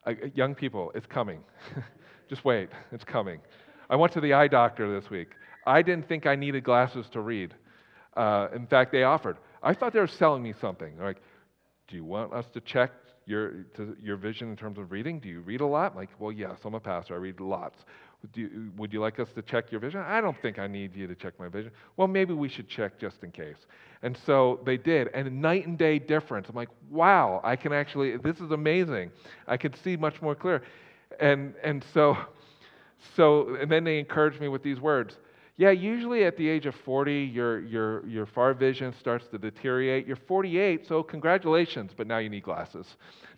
Uh, 0.06 0.14
young 0.34 0.54
people, 0.54 0.90
it's 0.94 1.06
coming. 1.06 1.40
Just 2.28 2.44
wait, 2.44 2.70
it's 2.92 3.04
coming. 3.04 3.40
I 3.90 3.96
went 3.96 4.12
to 4.14 4.20
the 4.20 4.32
eye 4.32 4.48
doctor 4.48 4.98
this 4.98 5.10
week. 5.10 5.28
I 5.68 5.82
didn't 5.82 6.08
think 6.08 6.26
I 6.26 6.34
needed 6.34 6.64
glasses 6.64 7.06
to 7.12 7.20
read. 7.20 7.54
Uh, 8.16 8.48
in 8.54 8.66
fact, 8.66 8.90
they 8.90 9.02
offered. 9.02 9.36
I 9.62 9.74
thought 9.74 9.92
they 9.92 10.00
were 10.00 10.06
selling 10.06 10.42
me 10.42 10.54
something. 10.60 10.96
They're 10.96 11.06
like, 11.06 11.22
do 11.88 11.96
you 11.96 12.04
want 12.04 12.32
us 12.32 12.46
to 12.54 12.60
check 12.60 12.90
your, 13.26 13.64
to 13.76 13.94
your 14.02 14.16
vision 14.16 14.48
in 14.48 14.56
terms 14.56 14.78
of 14.78 14.90
reading? 14.90 15.20
Do 15.20 15.28
you 15.28 15.40
read 15.40 15.60
a 15.60 15.66
lot? 15.66 15.94
Like, 15.94 16.08
well, 16.18 16.32
yes, 16.32 16.58
I'm 16.64 16.74
a 16.74 16.80
pastor. 16.80 17.14
I 17.14 17.18
read 17.18 17.38
lots. 17.38 17.84
You, 18.34 18.72
would 18.76 18.92
you 18.92 19.00
like 19.00 19.20
us 19.20 19.28
to 19.34 19.42
check 19.42 19.70
your 19.70 19.80
vision? 19.80 20.00
I 20.00 20.20
don't 20.20 20.36
think 20.40 20.58
I 20.58 20.66
need 20.66 20.96
you 20.96 21.06
to 21.06 21.14
check 21.14 21.38
my 21.38 21.48
vision. 21.48 21.70
Well, 21.96 22.08
maybe 22.08 22.32
we 22.32 22.48
should 22.48 22.68
check 22.68 22.98
just 22.98 23.22
in 23.22 23.30
case. 23.30 23.66
And 24.02 24.18
so 24.26 24.60
they 24.64 24.76
did, 24.78 25.08
and 25.14 25.40
night 25.40 25.66
and 25.66 25.76
day 25.76 25.98
difference. 25.98 26.48
I'm 26.48 26.56
like, 26.56 26.70
wow, 26.90 27.40
I 27.44 27.56
can 27.56 27.72
actually, 27.72 28.16
this 28.16 28.40
is 28.40 28.50
amazing. 28.50 29.12
I 29.46 29.56
can 29.56 29.74
see 29.74 29.96
much 29.96 30.20
more 30.22 30.34
clear. 30.34 30.62
And, 31.20 31.54
and 31.62 31.84
so, 31.92 32.16
so, 33.14 33.54
and 33.56 33.70
then 33.70 33.84
they 33.84 33.98
encouraged 33.98 34.40
me 34.40 34.48
with 34.48 34.62
these 34.62 34.80
words 34.80 35.16
yeah, 35.58 35.70
usually 35.70 36.24
at 36.24 36.36
the 36.36 36.48
age 36.48 36.66
of 36.66 36.74
40, 36.84 37.12
your, 37.12 37.58
your, 37.58 38.06
your 38.06 38.26
far 38.26 38.54
vision 38.54 38.94
starts 39.00 39.26
to 39.32 39.38
deteriorate. 39.38 40.06
You're 40.06 40.14
48, 40.14 40.86
so 40.86 41.02
congratulations, 41.02 41.90
but 41.96 42.06
now 42.06 42.18
you 42.18 42.28
need 42.28 42.44
glasses. 42.44 42.86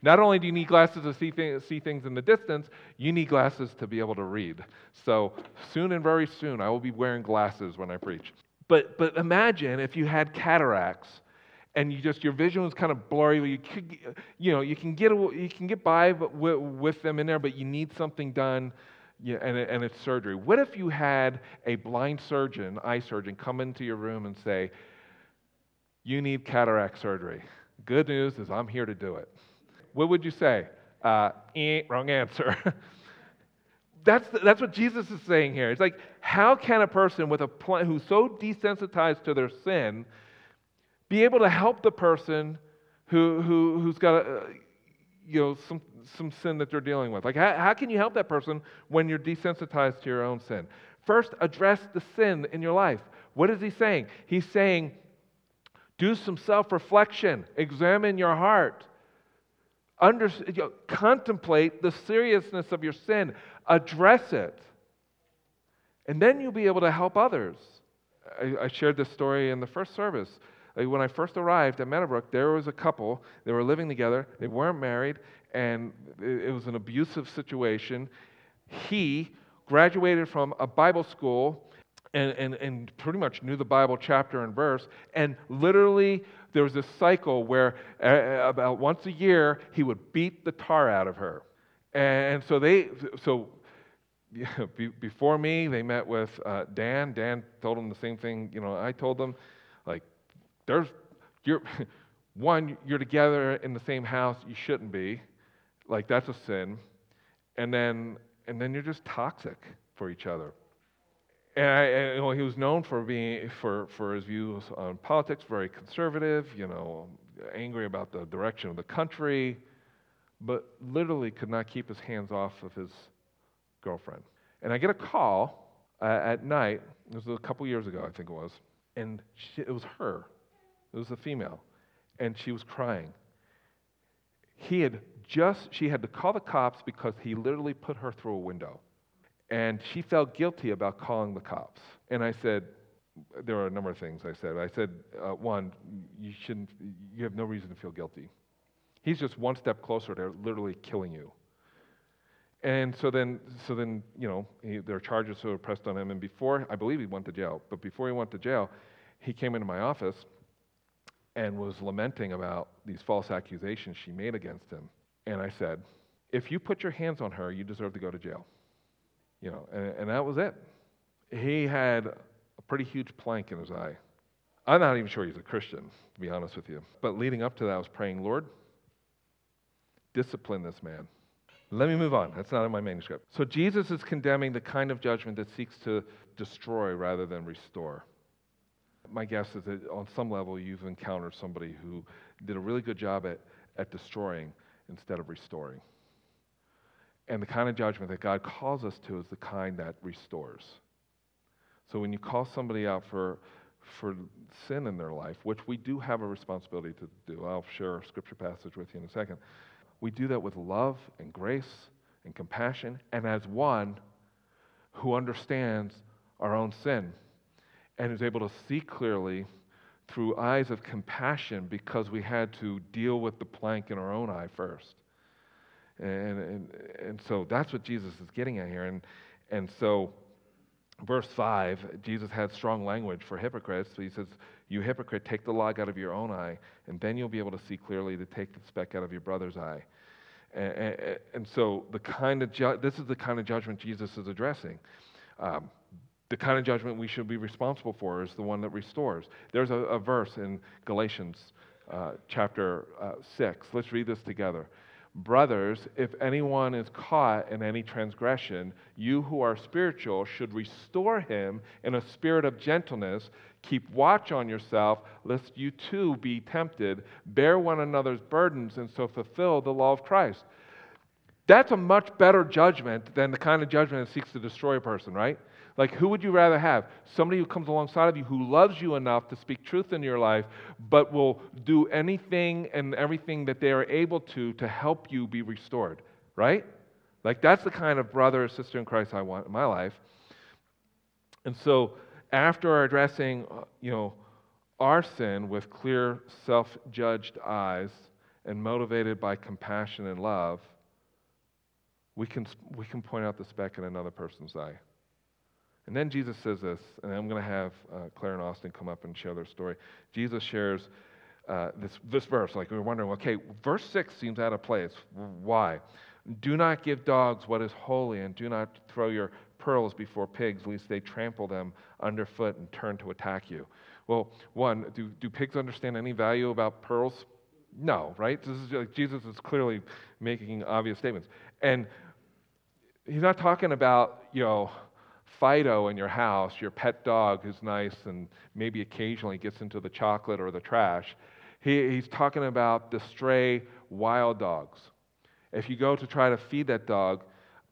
Not 0.02 0.20
only 0.20 0.38
do 0.38 0.46
you 0.46 0.52
need 0.52 0.68
glasses 0.68 1.02
to 1.02 1.14
see, 1.14 1.30
th- 1.30 1.62
see 1.66 1.80
things 1.80 2.04
in 2.04 2.12
the 2.12 2.20
distance, 2.20 2.68
you 2.98 3.11
need 3.11 3.30
glasses 3.30 3.70
to 3.78 3.87
be 3.87 4.00
able 4.00 4.14
to 4.16 4.24
read. 4.24 4.62
So 5.06 5.33
soon 5.72 5.92
and 5.92 6.04
very 6.04 6.26
soon, 6.26 6.61
I 6.61 6.68
will 6.68 6.78
be 6.78 6.90
wearing 6.90 7.22
glasses 7.22 7.78
when 7.78 7.90
I 7.90 7.96
preach. 7.96 8.35
But, 8.68 8.98
but 8.98 9.16
imagine 9.16 9.80
if 9.80 9.96
you 9.96 10.04
had 10.04 10.35
cataracts 10.35 11.09
and 11.74 11.90
you 11.90 12.02
just 12.02 12.22
your 12.22 12.35
vision 12.35 12.62
was 12.62 12.74
kind 12.74 12.92
of 12.92 13.09
blurry. 13.09 13.38
You 13.50 13.59
could, 13.59 13.96
you 14.37 14.52
know, 14.52 14.61
you 14.61 14.76
can 14.76 14.94
get 14.94 15.11
you 15.11 15.48
can 15.48 15.66
get 15.66 15.83
by 15.83 16.12
with, 16.12 16.59
with 16.59 17.00
them 17.00 17.18
in 17.18 17.26
there, 17.26 17.38
but 17.38 17.54
you 17.54 17.64
need 17.64 17.96
something 17.96 18.33
done 18.33 18.72
yeah, 19.22 19.38
and, 19.42 19.56
and 19.56 19.85
it's 19.85 20.00
surgery. 20.00 20.35
What 20.35 20.59
if 20.59 20.76
you 20.76 20.88
had 20.88 21.40
a 21.66 21.76
blind 21.76 22.20
surgeon, 22.20 22.78
eye 22.83 23.00
surgeon, 23.00 23.37
come 23.37 23.61
into 23.61 23.85
your 23.85 23.96
room 23.96 24.26
and 24.26 24.37
say, 24.38 24.70
You 26.04 26.22
need 26.22 26.44
cataract 26.44 27.00
surgery? 27.00 27.42
Good 27.85 28.09
news 28.09 28.38
is 28.38 28.50
I'm 28.50 28.68
here 28.68 28.87
to 28.87 28.94
do 28.94 29.16
it. 29.16 29.28
What 29.92 30.09
would 30.09 30.24
you 30.24 30.30
say? 30.30 30.68
Uh, 31.02 31.30
eh, 31.56 31.83
wrong 31.88 32.11
answer. 32.11 32.56
that's, 34.04 34.28
the, 34.28 34.38
that's 34.40 34.61
what 34.61 34.72
Jesus 34.72 35.11
is 35.11 35.20
saying 35.26 35.54
here. 35.54 35.70
It's 35.70 35.80
like, 35.80 35.98
how 36.20 36.54
can 36.56 36.83
a 36.83 36.87
person 36.87 37.28
with 37.28 37.40
a 37.40 37.48
pl- 37.48 37.85
who's 37.85 38.02
so 38.09 38.28
desensitized 38.28 39.24
to 39.24 39.35
their 39.35 39.50
sin 39.64 40.04
be 41.09 41.24
able 41.24 41.40
to 41.40 41.48
help 41.48 41.83
the 41.83 41.90
person 41.90 42.59
who, 43.06 43.42
who, 43.42 43.80
who's 43.80 43.98
got 43.98 44.26
a, 44.26 44.42
you 45.31 45.40
know, 45.40 45.57
some, 45.69 45.81
some 46.16 46.33
sin 46.43 46.59
that 46.59 46.71
they're 46.71 46.81
dealing 46.81 47.12
with. 47.12 47.25
Like, 47.25 47.37
how, 47.37 47.55
how 47.57 47.75
can 47.75 47.90
you 47.90 47.99
help 47.99 48.14
that 48.14 48.29
person 48.29 48.61
when 48.88 49.09
you're 49.09 49.19
desensitized 49.19 50.03
to 50.03 50.09
your 50.11 50.25
own 50.25 50.40
sin? 50.40 50.66
First, 51.07 51.31
address 51.40 51.81
the 51.95 52.03
sin 52.16 52.47
in 52.53 52.62
your 52.62 52.73
life. 52.73 53.01
What 53.35 53.51
is 53.51 53.61
he 53.61 53.71
saying? 53.71 54.07
He's 54.27 54.47
saying, 54.47 54.93
do 55.99 56.14
some 56.14 56.37
self 56.37 56.73
reflection, 56.73 57.45
examine 57.57 58.19
your 58.19 58.35
heart, 58.37 58.85
Under, 60.01 60.29
you 60.47 60.53
know, 60.57 60.73
contemplate 60.88 61.83
the 61.83 61.93
seriousness 62.07 62.73
of 62.73 62.83
your 62.83 62.95
sin, 62.95 63.35
address 63.66 64.33
it, 64.33 64.59
and 66.07 66.21
then 66.21 66.40
you'll 66.40 66.53
be 66.53 66.66
able 66.66 66.81
to 66.81 66.90
help 66.90 67.16
others. 67.16 67.57
I, 68.40 68.64
I 68.64 68.69
shared 68.69 68.97
this 68.97 69.11
story 69.11 69.51
in 69.51 69.61
the 69.61 69.66
first 69.66 69.95
service. 69.95 70.31
When 70.74 71.00
I 71.00 71.09
first 71.09 71.37
arrived 71.37 71.80
at 71.80 71.88
Meadowbrook, 71.88 72.30
there 72.30 72.52
was 72.52 72.66
a 72.66 72.72
couple. 72.72 73.22
They 73.44 73.52
were 73.52 73.64
living 73.64 73.88
together. 73.88 74.26
They 74.38 74.46
weren't 74.46 74.78
married, 74.78 75.18
and 75.52 75.92
it 76.20 76.52
was 76.52 76.66
an 76.66 76.76
abusive 76.76 77.28
situation. 77.28 78.09
He 78.66 79.30
graduated 79.66 80.28
from 80.28 80.54
a 80.59 80.66
Bible 80.66 81.04
school 81.04 81.70
and, 82.12 82.33
and, 82.33 82.54
and 82.54 82.96
pretty 82.96 83.18
much 83.18 83.42
knew 83.42 83.56
the 83.56 83.64
Bible 83.64 83.96
chapter 83.96 84.42
and 84.42 84.54
verse. 84.54 84.88
And 85.14 85.37
literally, 85.48 86.24
there 86.52 86.64
was 86.64 86.72
this 86.72 86.87
cycle 86.98 87.44
where 87.44 87.76
uh, 88.02 88.48
about 88.48 88.78
once 88.78 89.06
a 89.06 89.12
year, 89.12 89.61
he 89.72 89.83
would 89.83 90.12
beat 90.12 90.44
the 90.44 90.52
tar 90.52 90.88
out 90.90 91.06
of 91.06 91.16
her. 91.16 91.42
And 91.92 92.42
so 92.44 92.59
they, 92.59 92.88
so 93.24 93.48
before 95.00 95.38
me, 95.38 95.68
they 95.68 95.83
met 95.83 96.06
with 96.06 96.30
uh, 96.44 96.64
Dan. 96.74 97.12
Dan 97.12 97.44
told 97.62 97.78
them 97.78 97.88
the 97.88 97.96
same 97.96 98.16
thing. 98.16 98.50
You 98.52 98.61
know, 98.61 98.76
I 98.76 98.92
told 98.92 99.18
them, 99.18 99.35
there's, 100.70 100.88
you're, 101.44 101.62
one, 102.35 102.76
you're 102.87 102.98
together 102.98 103.56
in 103.56 103.74
the 103.74 103.80
same 103.87 104.04
house. 104.04 104.37
You 104.46 104.54
shouldn't 104.54 104.92
be, 104.92 105.20
like 105.88 106.09
that's 106.09 106.28
a 106.28 106.35
sin. 106.46 106.78
And 107.56 107.74
then, 107.74 108.16
and 108.46 108.61
then 108.61 108.72
you're 108.72 108.83
just 108.83 109.04
toxic 109.04 109.59
for 109.96 110.11
each 110.11 110.26
other. 110.26 110.52
And, 111.56 111.66
I, 111.66 111.83
and 111.83 112.38
he 112.38 112.42
was 112.42 112.56
known 112.56 112.85
for 112.85 113.02
being 113.02 113.50
for, 113.61 113.88
for 113.96 114.14
his 114.14 114.24
views 114.24 114.62
on 114.76 114.96
politics, 114.98 115.44
very 115.48 115.68
conservative. 115.68 116.46
You 116.56 116.68
know, 116.68 117.09
angry 117.54 117.87
about 117.87 118.12
the 118.12 118.24
direction 118.26 118.70
of 118.70 118.76
the 118.76 118.83
country, 118.83 119.59
but 120.40 120.66
literally 120.80 121.30
could 121.30 121.50
not 121.50 121.66
keep 121.66 121.88
his 121.88 121.98
hands 121.98 122.30
off 122.30 122.52
of 122.62 122.72
his 122.74 122.90
girlfriend. 123.83 124.22
And 124.62 124.72
I 124.72 124.78
get 124.78 124.90
a 124.90 124.94
call 124.94 125.72
uh, 126.00 126.20
at 126.24 126.44
night. 126.44 126.80
It 127.11 127.14
was 127.14 127.26
a 127.26 127.38
couple 127.38 127.66
years 127.66 127.87
ago, 127.87 128.04
I 128.06 128.16
think 128.16 128.30
it 128.30 128.33
was, 128.33 128.52
and 128.96 129.20
she, 129.35 129.62
it 129.62 129.72
was 129.72 129.83
her. 129.98 130.26
It 130.92 130.98
was 130.98 131.11
a 131.11 131.16
female, 131.16 131.62
and 132.18 132.37
she 132.37 132.53
was 132.53 132.62
crying. 132.62 133.12
He 134.57 134.81
had 134.81 135.00
just 135.26 135.68
she 135.70 135.88
had 135.88 136.03
to 136.03 136.09
call 136.09 136.33
the 136.33 136.40
cops 136.40 136.81
because 136.85 137.14
he 137.22 137.35
literally 137.35 137.74
put 137.74 137.96
her 137.96 138.12
through 138.12 138.35
a 138.35 138.38
window. 138.38 138.81
And 139.50 139.81
she 139.92 140.03
felt 140.03 140.35
guilty 140.35 140.70
about 140.70 140.98
calling 140.98 141.35
the 141.35 141.40
cops. 141.40 141.81
And 142.11 142.22
I 142.22 142.33
said, 142.40 142.64
there 143.44 143.57
are 143.57 143.66
a 143.66 143.70
number 143.70 143.90
of 143.90 143.98
things 143.98 144.22
I 144.24 144.33
said. 144.40 144.57
I 144.57 144.68
said, 144.68 144.90
uh, 145.20 145.31
one, 145.31 145.72
you 146.20 146.33
shouldn't, 146.44 146.70
you 147.12 147.24
have 147.24 147.35
no 147.35 147.44
reason 147.44 147.68
to 147.68 147.74
feel 147.74 147.90
guilty. 147.90 148.29
He's 149.03 149.18
just 149.18 149.38
one 149.38 149.57
step 149.57 149.83
closer 149.83 150.14
to 150.14 150.33
literally 150.44 150.76
killing 150.83 151.12
you. 151.12 151.33
And 152.62 152.94
so 153.00 153.11
then, 153.11 153.40
so 153.66 153.74
then, 153.74 154.03
you 154.18 154.29
know, 154.29 154.46
he, 154.62 154.79
there 154.79 154.94
are 154.94 155.00
charges 155.00 155.38
that 155.42 155.48
were 155.48 155.59
pressed 155.59 155.87
on 155.87 155.96
him. 155.96 156.11
And 156.11 156.20
before, 156.20 156.66
I 156.70 156.76
believe 156.76 157.00
he 157.00 157.07
went 157.07 157.24
to 157.26 157.33
jail. 157.33 157.62
But 157.70 157.81
before 157.81 158.07
he 158.07 158.12
went 158.12 158.31
to 158.33 158.38
jail, 158.38 158.70
he 159.18 159.33
came 159.33 159.55
into 159.55 159.66
my 159.66 159.81
office 159.81 160.26
and 161.37 161.57
was 161.59 161.81
lamenting 161.81 162.33
about 162.33 162.69
these 162.85 163.01
false 163.07 163.31
accusations 163.31 163.97
she 164.05 164.11
made 164.11 164.35
against 164.35 164.71
him. 164.71 164.88
And 165.27 165.40
I 165.40 165.51
said, 165.59 165.81
if 166.33 166.51
you 166.51 166.59
put 166.59 166.83
your 166.83 166.93
hands 166.93 167.21
on 167.21 167.31
her, 167.33 167.53
you 167.53 167.64
deserve 167.64 167.93
to 167.95 167.99
go 167.99 168.11
to 168.11 168.19
jail. 168.19 168.45
You 169.40 169.53
know, 169.53 169.69
and, 169.73 169.87
and 169.99 170.11
that 170.11 170.25
was 170.25 170.38
it. 170.38 170.55
He 171.31 171.66
had 171.66 172.07
a 172.07 172.62
pretty 172.66 172.85
huge 172.85 173.09
plank 173.16 173.53
in 173.53 173.59
his 173.59 173.71
eye. 173.71 173.97
I'm 174.66 174.81
not 174.81 174.97
even 174.97 175.09
sure 175.09 175.25
he's 175.25 175.37
a 175.37 175.43
Christian, 175.43 175.90
to 176.14 176.21
be 176.21 176.29
honest 176.29 176.57
with 176.57 176.69
you. 176.69 176.83
But 177.01 177.19
leading 177.19 177.43
up 177.43 177.57
to 177.57 177.64
that, 177.64 177.73
I 177.73 177.79
was 177.79 177.88
praying, 177.88 178.23
Lord, 178.23 178.47
discipline 180.12 180.62
this 180.62 180.83
man. 180.83 181.07
Let 181.71 181.88
me 181.88 181.97
move 181.97 182.14
on. 182.14 182.33
That's 182.37 182.51
not 182.51 182.64
in 182.64 182.73
my 182.73 182.81
manuscript. 182.81 183.27
So 183.37 183.45
Jesus 183.45 183.90
is 183.90 184.03
condemning 184.03 184.53
the 184.53 184.61
kind 184.61 184.90
of 184.90 185.01
judgment 185.01 185.37
that 185.37 185.49
seeks 185.57 185.77
to 185.85 186.03
destroy 186.37 186.93
rather 186.93 187.27
than 187.27 187.45
restore. 187.45 188.05
My 189.12 189.25
guess 189.25 189.49
is 189.55 189.64
that 189.64 189.88
on 189.88 190.07
some 190.14 190.31
level 190.31 190.59
you've 190.59 190.85
encountered 190.85 191.35
somebody 191.35 191.75
who 191.83 192.05
did 192.44 192.57
a 192.57 192.61
really 192.61 192.81
good 192.81 192.99
job 192.99 193.27
at, 193.27 193.40
at 193.77 193.90
destroying 193.90 194.53
instead 194.88 195.18
of 195.18 195.29
restoring. 195.29 195.81
And 197.29 197.40
the 197.40 197.46
kind 197.46 197.68
of 197.68 197.77
judgment 197.77 198.11
that 198.11 198.20
God 198.20 198.42
calls 198.42 198.85
us 198.85 198.99
to 199.07 199.18
is 199.18 199.27
the 199.31 199.37
kind 199.37 199.77
that 199.79 199.94
restores. 200.03 200.64
So 201.90 201.99
when 201.99 202.12
you 202.12 202.18
call 202.18 202.44
somebody 202.44 202.87
out 202.87 203.05
for, 203.11 203.38
for 204.01 204.16
sin 204.68 204.87
in 204.87 204.96
their 204.96 205.12
life, 205.12 205.37
which 205.42 205.66
we 205.66 205.77
do 205.77 205.99
have 205.99 206.23
a 206.23 206.27
responsibility 206.27 206.92
to 206.94 207.09
do, 207.27 207.44
I'll 207.46 207.64
share 207.77 207.99
a 207.99 208.07
scripture 208.07 208.35
passage 208.35 208.77
with 208.77 208.88
you 208.94 209.01
in 209.01 209.07
a 209.07 209.11
second. 209.11 209.38
We 210.01 210.11
do 210.11 210.29
that 210.29 210.42
with 210.42 210.57
love 210.57 210.99
and 211.18 211.33
grace 211.33 211.88
and 212.25 212.35
compassion, 212.35 213.01
and 213.12 213.27
as 213.27 213.46
one 213.46 213.99
who 214.92 215.14
understands 215.14 215.94
our 216.38 216.55
own 216.55 216.73
sin 216.83 217.12
and 218.01 218.15
is 218.15 218.23
able 218.23 218.41
to 218.41 218.51
see 218.67 218.81
clearly 218.81 219.45
through 220.09 220.35
eyes 220.39 220.71
of 220.71 220.83
compassion 220.83 221.67
because 221.69 222.11
we 222.11 222.23
had 222.23 222.51
to 222.55 222.81
deal 222.93 223.21
with 223.21 223.39
the 223.39 223.45
plank 223.45 223.91
in 223.91 223.99
our 223.99 224.11
own 224.11 224.31
eye 224.31 224.49
first. 224.57 224.95
And, 225.99 226.41
and, 226.41 226.69
and 226.99 227.21
so 227.29 227.47
that's 227.49 227.75
what 227.75 227.85
Jesus 227.85 228.15
is 228.15 228.31
getting 228.35 228.59
at 228.59 228.69
here. 228.69 228.85
And, 228.85 229.03
and 229.51 229.71
so, 229.79 230.15
verse 231.07 231.29
5, 231.37 232.01
Jesus 232.03 232.31
had 232.31 232.51
strong 232.55 232.87
language 232.87 233.21
for 233.29 233.37
hypocrites. 233.37 233.91
So 233.95 234.01
he 234.01 234.09
says, 234.09 234.27
You 234.71 234.81
hypocrite, 234.81 235.27
take 235.27 235.45
the 235.45 235.53
log 235.53 235.79
out 235.79 235.91
of 235.91 235.99
your 235.99 236.15
own 236.15 236.31
eye, 236.31 236.59
and 236.87 236.99
then 237.01 237.19
you'll 237.19 237.29
be 237.29 237.39
able 237.39 237.51
to 237.51 237.61
see 237.69 237.77
clearly 237.77 238.17
to 238.17 238.25
take 238.25 238.55
the 238.55 238.61
speck 238.67 238.95
out 238.95 239.03
of 239.03 239.13
your 239.13 239.21
brother's 239.21 239.59
eye. 239.59 239.85
And, 240.55 240.73
and, 240.73 241.19
and 241.35 241.47
so, 241.55 241.85
the 241.93 241.99
kind 241.99 242.43
of 242.43 242.51
ju- 242.51 242.79
this 242.81 242.99
is 242.99 243.07
the 243.07 243.15
kind 243.15 243.39
of 243.39 243.45
judgment 243.45 243.79
Jesus 243.79 244.17
is 244.17 244.27
addressing. 244.27 244.79
Um, 245.39 245.71
the 246.31 246.37
kind 246.37 246.59
of 246.59 246.64
judgment 246.64 246.97
we 246.97 247.09
should 247.09 247.29
be 247.29 247.37
responsible 247.37 247.95
for 247.99 248.23
is 248.23 248.31
the 248.35 248.43
one 248.43 248.61
that 248.61 248.71
restores. 248.71 249.27
There's 249.53 249.71
a, 249.71 249.75
a 249.75 249.99
verse 249.99 250.37
in 250.37 250.61
Galatians 250.85 251.37
uh, 251.93 252.12
chapter 252.29 252.87
uh, 253.01 253.12
6. 253.37 253.66
Let's 253.73 253.93
read 253.93 254.07
this 254.07 254.21
together. 254.23 254.69
Brothers, 255.16 255.88
if 255.97 256.11
anyone 256.21 256.73
is 256.73 256.87
caught 256.93 257.51
in 257.51 257.64
any 257.64 257.83
transgression, 257.83 258.73
you 258.97 259.23
who 259.23 259.40
are 259.40 259.57
spiritual 259.57 260.25
should 260.25 260.55
restore 260.55 261.21
him 261.21 261.61
in 261.83 261.97
a 261.97 262.09
spirit 262.12 262.45
of 262.45 262.61
gentleness. 262.61 263.29
Keep 263.62 263.90
watch 263.90 264.31
on 264.31 264.49
yourself, 264.49 265.01
lest 265.25 265.51
you 265.57 265.73
too 265.73 266.16
be 266.19 266.40
tempted. 266.40 267.03
Bear 267.27 267.59
one 267.59 267.81
another's 267.81 268.21
burdens, 268.31 268.79
and 268.79 268.88
so 268.97 269.09
fulfill 269.09 269.61
the 269.61 269.73
law 269.73 269.93
of 269.93 270.05
Christ. 270.05 270.45
That's 271.49 271.73
a 271.73 271.77
much 271.77 272.16
better 272.16 272.45
judgment 272.45 273.12
than 273.16 273.33
the 273.33 273.37
kind 273.37 273.64
of 273.64 273.69
judgment 273.69 274.07
that 274.07 274.14
seeks 274.14 274.31
to 274.31 274.38
destroy 274.38 274.77
a 274.77 274.81
person, 274.81 275.12
right? 275.12 275.37
Like, 275.81 275.95
who 275.95 276.09
would 276.09 276.23
you 276.23 276.31
rather 276.31 276.59
have? 276.59 276.85
Somebody 277.16 277.38
who 277.38 277.47
comes 277.47 277.66
alongside 277.66 278.11
of 278.11 278.14
you 278.14 278.23
who 278.23 278.51
loves 278.51 278.79
you 278.83 278.97
enough 278.97 279.29
to 279.29 279.37
speak 279.37 279.64
truth 279.64 279.95
in 279.95 280.03
your 280.03 280.19
life, 280.19 280.45
but 280.90 281.11
will 281.11 281.40
do 281.64 281.87
anything 281.87 282.69
and 282.75 282.95
everything 282.97 283.47
that 283.47 283.62
they 283.62 283.71
are 283.71 283.85
able 283.85 284.21
to 284.21 284.53
to 284.53 284.69
help 284.69 285.11
you 285.11 285.27
be 285.27 285.40
restored, 285.40 286.03
right? 286.37 286.66
Like, 287.25 287.40
that's 287.40 287.64
the 287.64 287.71
kind 287.71 287.99
of 287.99 288.12
brother 288.12 288.45
or 288.45 288.49
sister 288.51 288.79
in 288.79 288.85
Christ 288.85 289.14
I 289.14 289.23
want 289.23 289.47
in 289.47 289.53
my 289.53 289.64
life. 289.64 289.95
And 291.47 291.57
so, 291.64 291.93
after 292.31 292.85
addressing, 292.85 293.47
uh, 293.51 293.62
you 293.81 293.90
know, 293.90 294.12
our 294.81 295.03
sin 295.16 295.49
with 295.49 295.71
clear, 295.71 296.21
self 296.45 296.69
judged 296.93 297.38
eyes 297.43 297.88
and 298.45 298.62
motivated 298.62 299.19
by 299.19 299.35
compassion 299.35 300.09
and 300.09 300.21
love, 300.21 300.61
we 302.16 302.27
can, 302.27 302.47
we 302.77 302.85
can 302.85 303.01
point 303.01 303.25
out 303.25 303.38
the 303.38 303.47
speck 303.47 303.79
in 303.79 303.85
another 303.85 304.11
person's 304.11 304.55
eye. 304.55 304.75
And 305.87 305.97
then 305.97 306.11
Jesus 306.11 306.37
says 306.43 306.61
this, 306.61 306.79
and 307.03 307.12
I'm 307.12 307.29
going 307.29 307.43
to 307.43 307.49
have 307.49 307.73
uh, 307.93 307.99
Claire 308.14 308.35
and 308.35 308.43
Austin 308.43 308.71
come 308.71 308.88
up 308.88 309.05
and 309.05 309.16
share 309.16 309.35
their 309.35 309.47
story. 309.47 309.77
Jesus 310.12 310.43
shares 310.43 310.88
uh, 311.49 311.71
this, 311.81 311.93
this 312.11 312.25
verse, 312.27 312.55
like 312.55 312.71
we 312.71 312.77
are 312.77 312.83
wondering, 312.83 313.11
okay, 313.11 313.37
verse 313.64 313.85
6 313.93 314.14
seems 314.21 314.38
out 314.38 314.53
of 314.53 314.62
place. 314.62 314.93
Why? 315.43 315.81
Do 316.40 316.57
not 316.57 316.85
give 316.85 317.05
dogs 317.05 317.49
what 317.49 317.61
is 317.61 317.73
holy, 317.73 318.21
and 318.21 318.35
do 318.37 318.49
not 318.49 318.79
throw 318.93 319.09
your 319.09 319.33
pearls 319.59 319.93
before 319.95 320.27
pigs, 320.27 320.62
lest 320.66 320.88
they 320.88 321.01
trample 321.01 321.49
them 321.49 321.73
underfoot 322.01 322.57
and 322.57 322.71
turn 322.73 322.97
to 322.99 323.11
attack 323.11 323.51
you. 323.51 323.66
Well, 324.07 324.33
one, 324.55 324.87
do, 324.95 325.09
do 325.21 325.31
pigs 325.31 325.57
understand 325.57 325.97
any 325.97 326.12
value 326.12 326.51
about 326.51 326.83
pearls? 326.83 327.25
No, 327.79 328.14
right? 328.19 328.40
This 328.43 328.57
is 328.57 328.71
like 328.73 328.93
Jesus 328.93 329.25
is 329.25 329.37
clearly 329.40 329.81
making 330.21 330.64
obvious 330.64 330.99
statements. 330.99 331.29
And 331.62 331.87
he's 333.07 333.23
not 333.23 333.38
talking 333.38 333.73
about, 333.73 334.25
you 334.33 334.43
know, 334.43 334.71
Fido 335.38 335.88
in 335.88 335.97
your 335.97 336.09
house, 336.09 336.53
your 336.61 336.71
pet 336.71 337.05
dog 337.05 337.43
who's 337.43 337.62
nice 337.62 337.95
and 338.05 338.29
maybe 338.55 338.81
occasionally 338.81 339.38
gets 339.38 339.61
into 339.61 339.81
the 339.81 339.88
chocolate 339.88 340.40
or 340.40 340.51
the 340.51 340.61
trash. 340.61 341.16
He, 341.61 341.90
he's 341.90 342.09
talking 342.09 342.45
about 342.45 342.90
the 342.90 343.01
stray 343.11 343.62
wild 343.90 344.38
dogs. 344.38 344.79
If 345.53 345.69
you 345.69 345.77
go 345.77 345.97
to 345.97 346.07
try 346.07 346.31
to 346.31 346.38
feed 346.51 346.66
that 346.69 346.87
dog, 346.87 347.23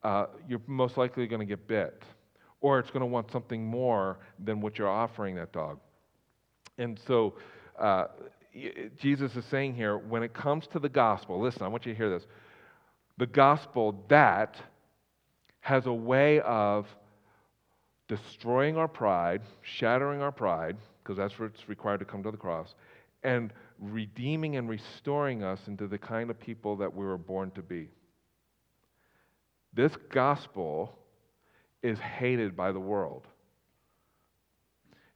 uh, 0.03 0.27
you're 0.47 0.61
most 0.67 0.97
likely 0.97 1.27
going 1.27 1.39
to 1.39 1.45
get 1.45 1.67
bit, 1.67 2.03
or 2.61 2.79
it's 2.79 2.89
going 2.89 3.01
to 3.01 3.05
want 3.07 3.31
something 3.31 3.65
more 3.65 4.19
than 4.43 4.61
what 4.61 4.77
you're 4.77 4.89
offering 4.89 5.35
that 5.35 5.51
dog. 5.51 5.79
And 6.77 6.99
so, 7.07 7.35
uh, 7.77 8.05
Jesus 8.99 9.35
is 9.35 9.45
saying 9.45 9.75
here 9.75 9.97
when 9.97 10.23
it 10.23 10.33
comes 10.33 10.65
to 10.73 10.79
the 10.79 10.89
gospel, 10.89 11.39
listen, 11.39 11.63
I 11.63 11.67
want 11.67 11.85
you 11.85 11.93
to 11.93 11.97
hear 11.97 12.09
this. 12.09 12.25
The 13.17 13.27
gospel 13.27 14.03
that 14.09 14.55
has 15.59 15.85
a 15.85 15.93
way 15.93 16.39
of 16.41 16.87
destroying 18.09 18.75
our 18.75 18.87
pride, 18.89 19.41
shattering 19.61 20.21
our 20.21 20.31
pride, 20.31 20.75
because 21.01 21.15
that's 21.15 21.39
what's 21.39 21.69
required 21.69 21.99
to 21.99 22.05
come 22.05 22.21
to 22.23 22.31
the 22.31 22.37
cross, 22.37 22.75
and 23.23 23.53
redeeming 23.79 24.57
and 24.57 24.67
restoring 24.67 25.43
us 25.43 25.59
into 25.67 25.87
the 25.87 25.97
kind 25.97 26.29
of 26.29 26.37
people 26.39 26.75
that 26.75 26.93
we 26.93 27.05
were 27.05 27.17
born 27.17 27.51
to 27.51 27.61
be. 27.61 27.87
This 29.73 29.93
gospel 30.11 30.97
is 31.83 31.99
hated 31.99 32.57
by 32.57 32.71
the 32.71 32.79
world. 32.79 33.27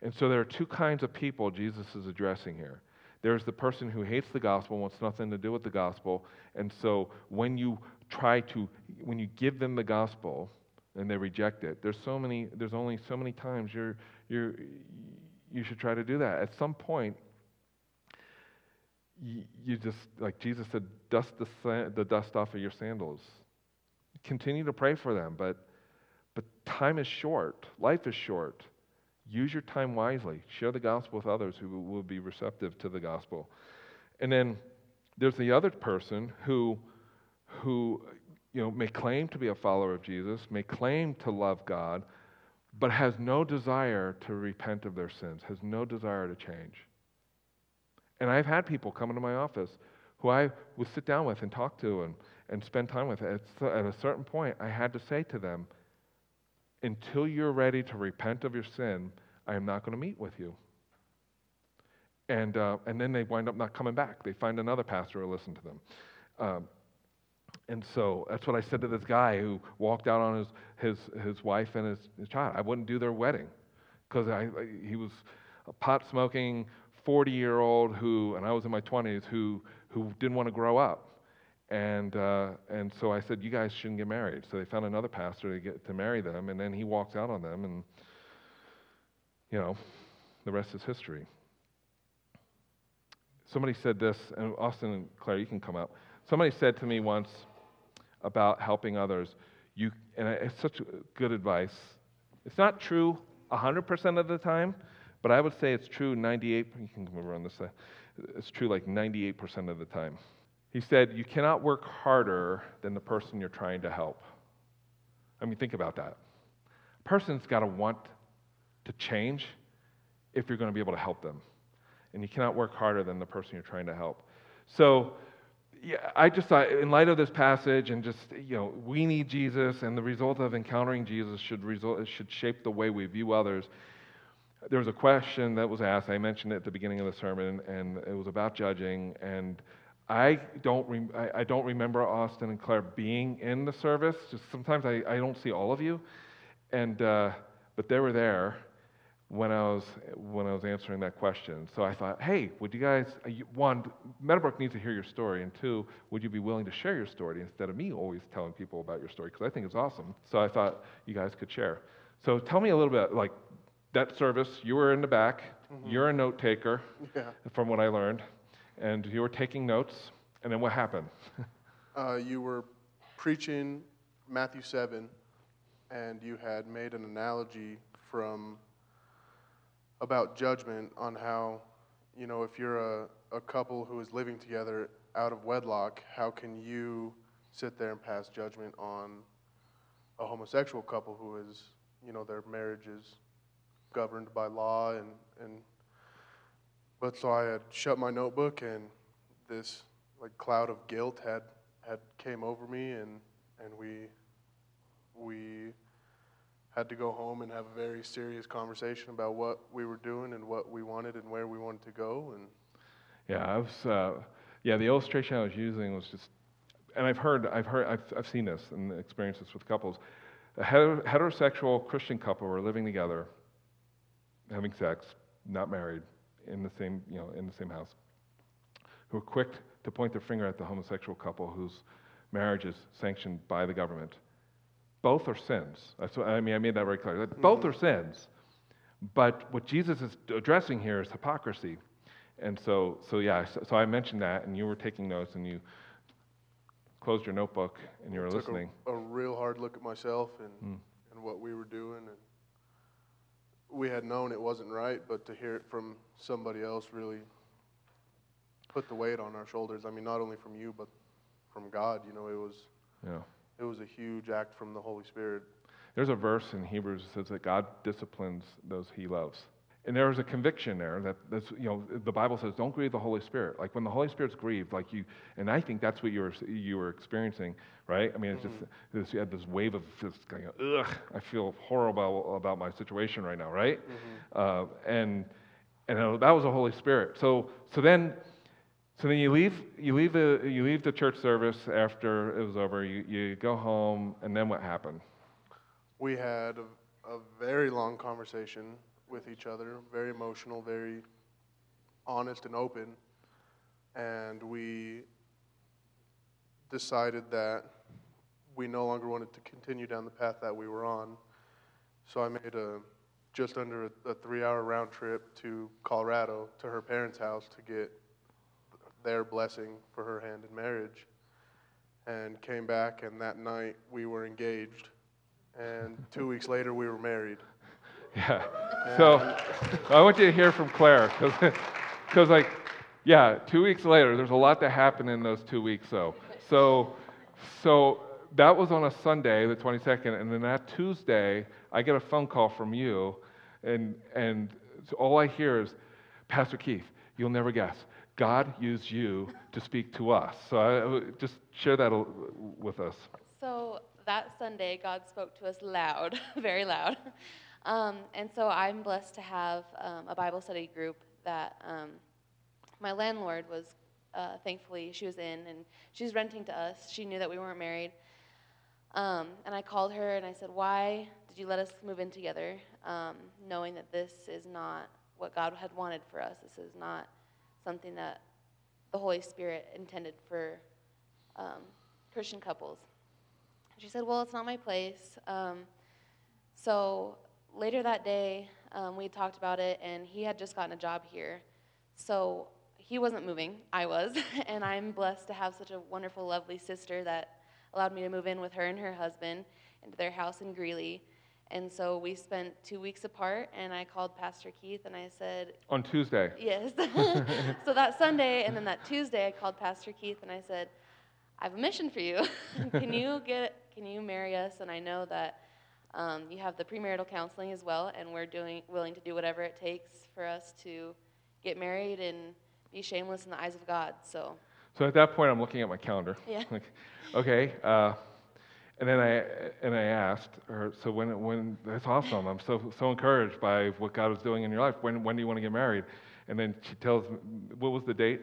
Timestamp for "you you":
19.21-19.77, 292.85-293.35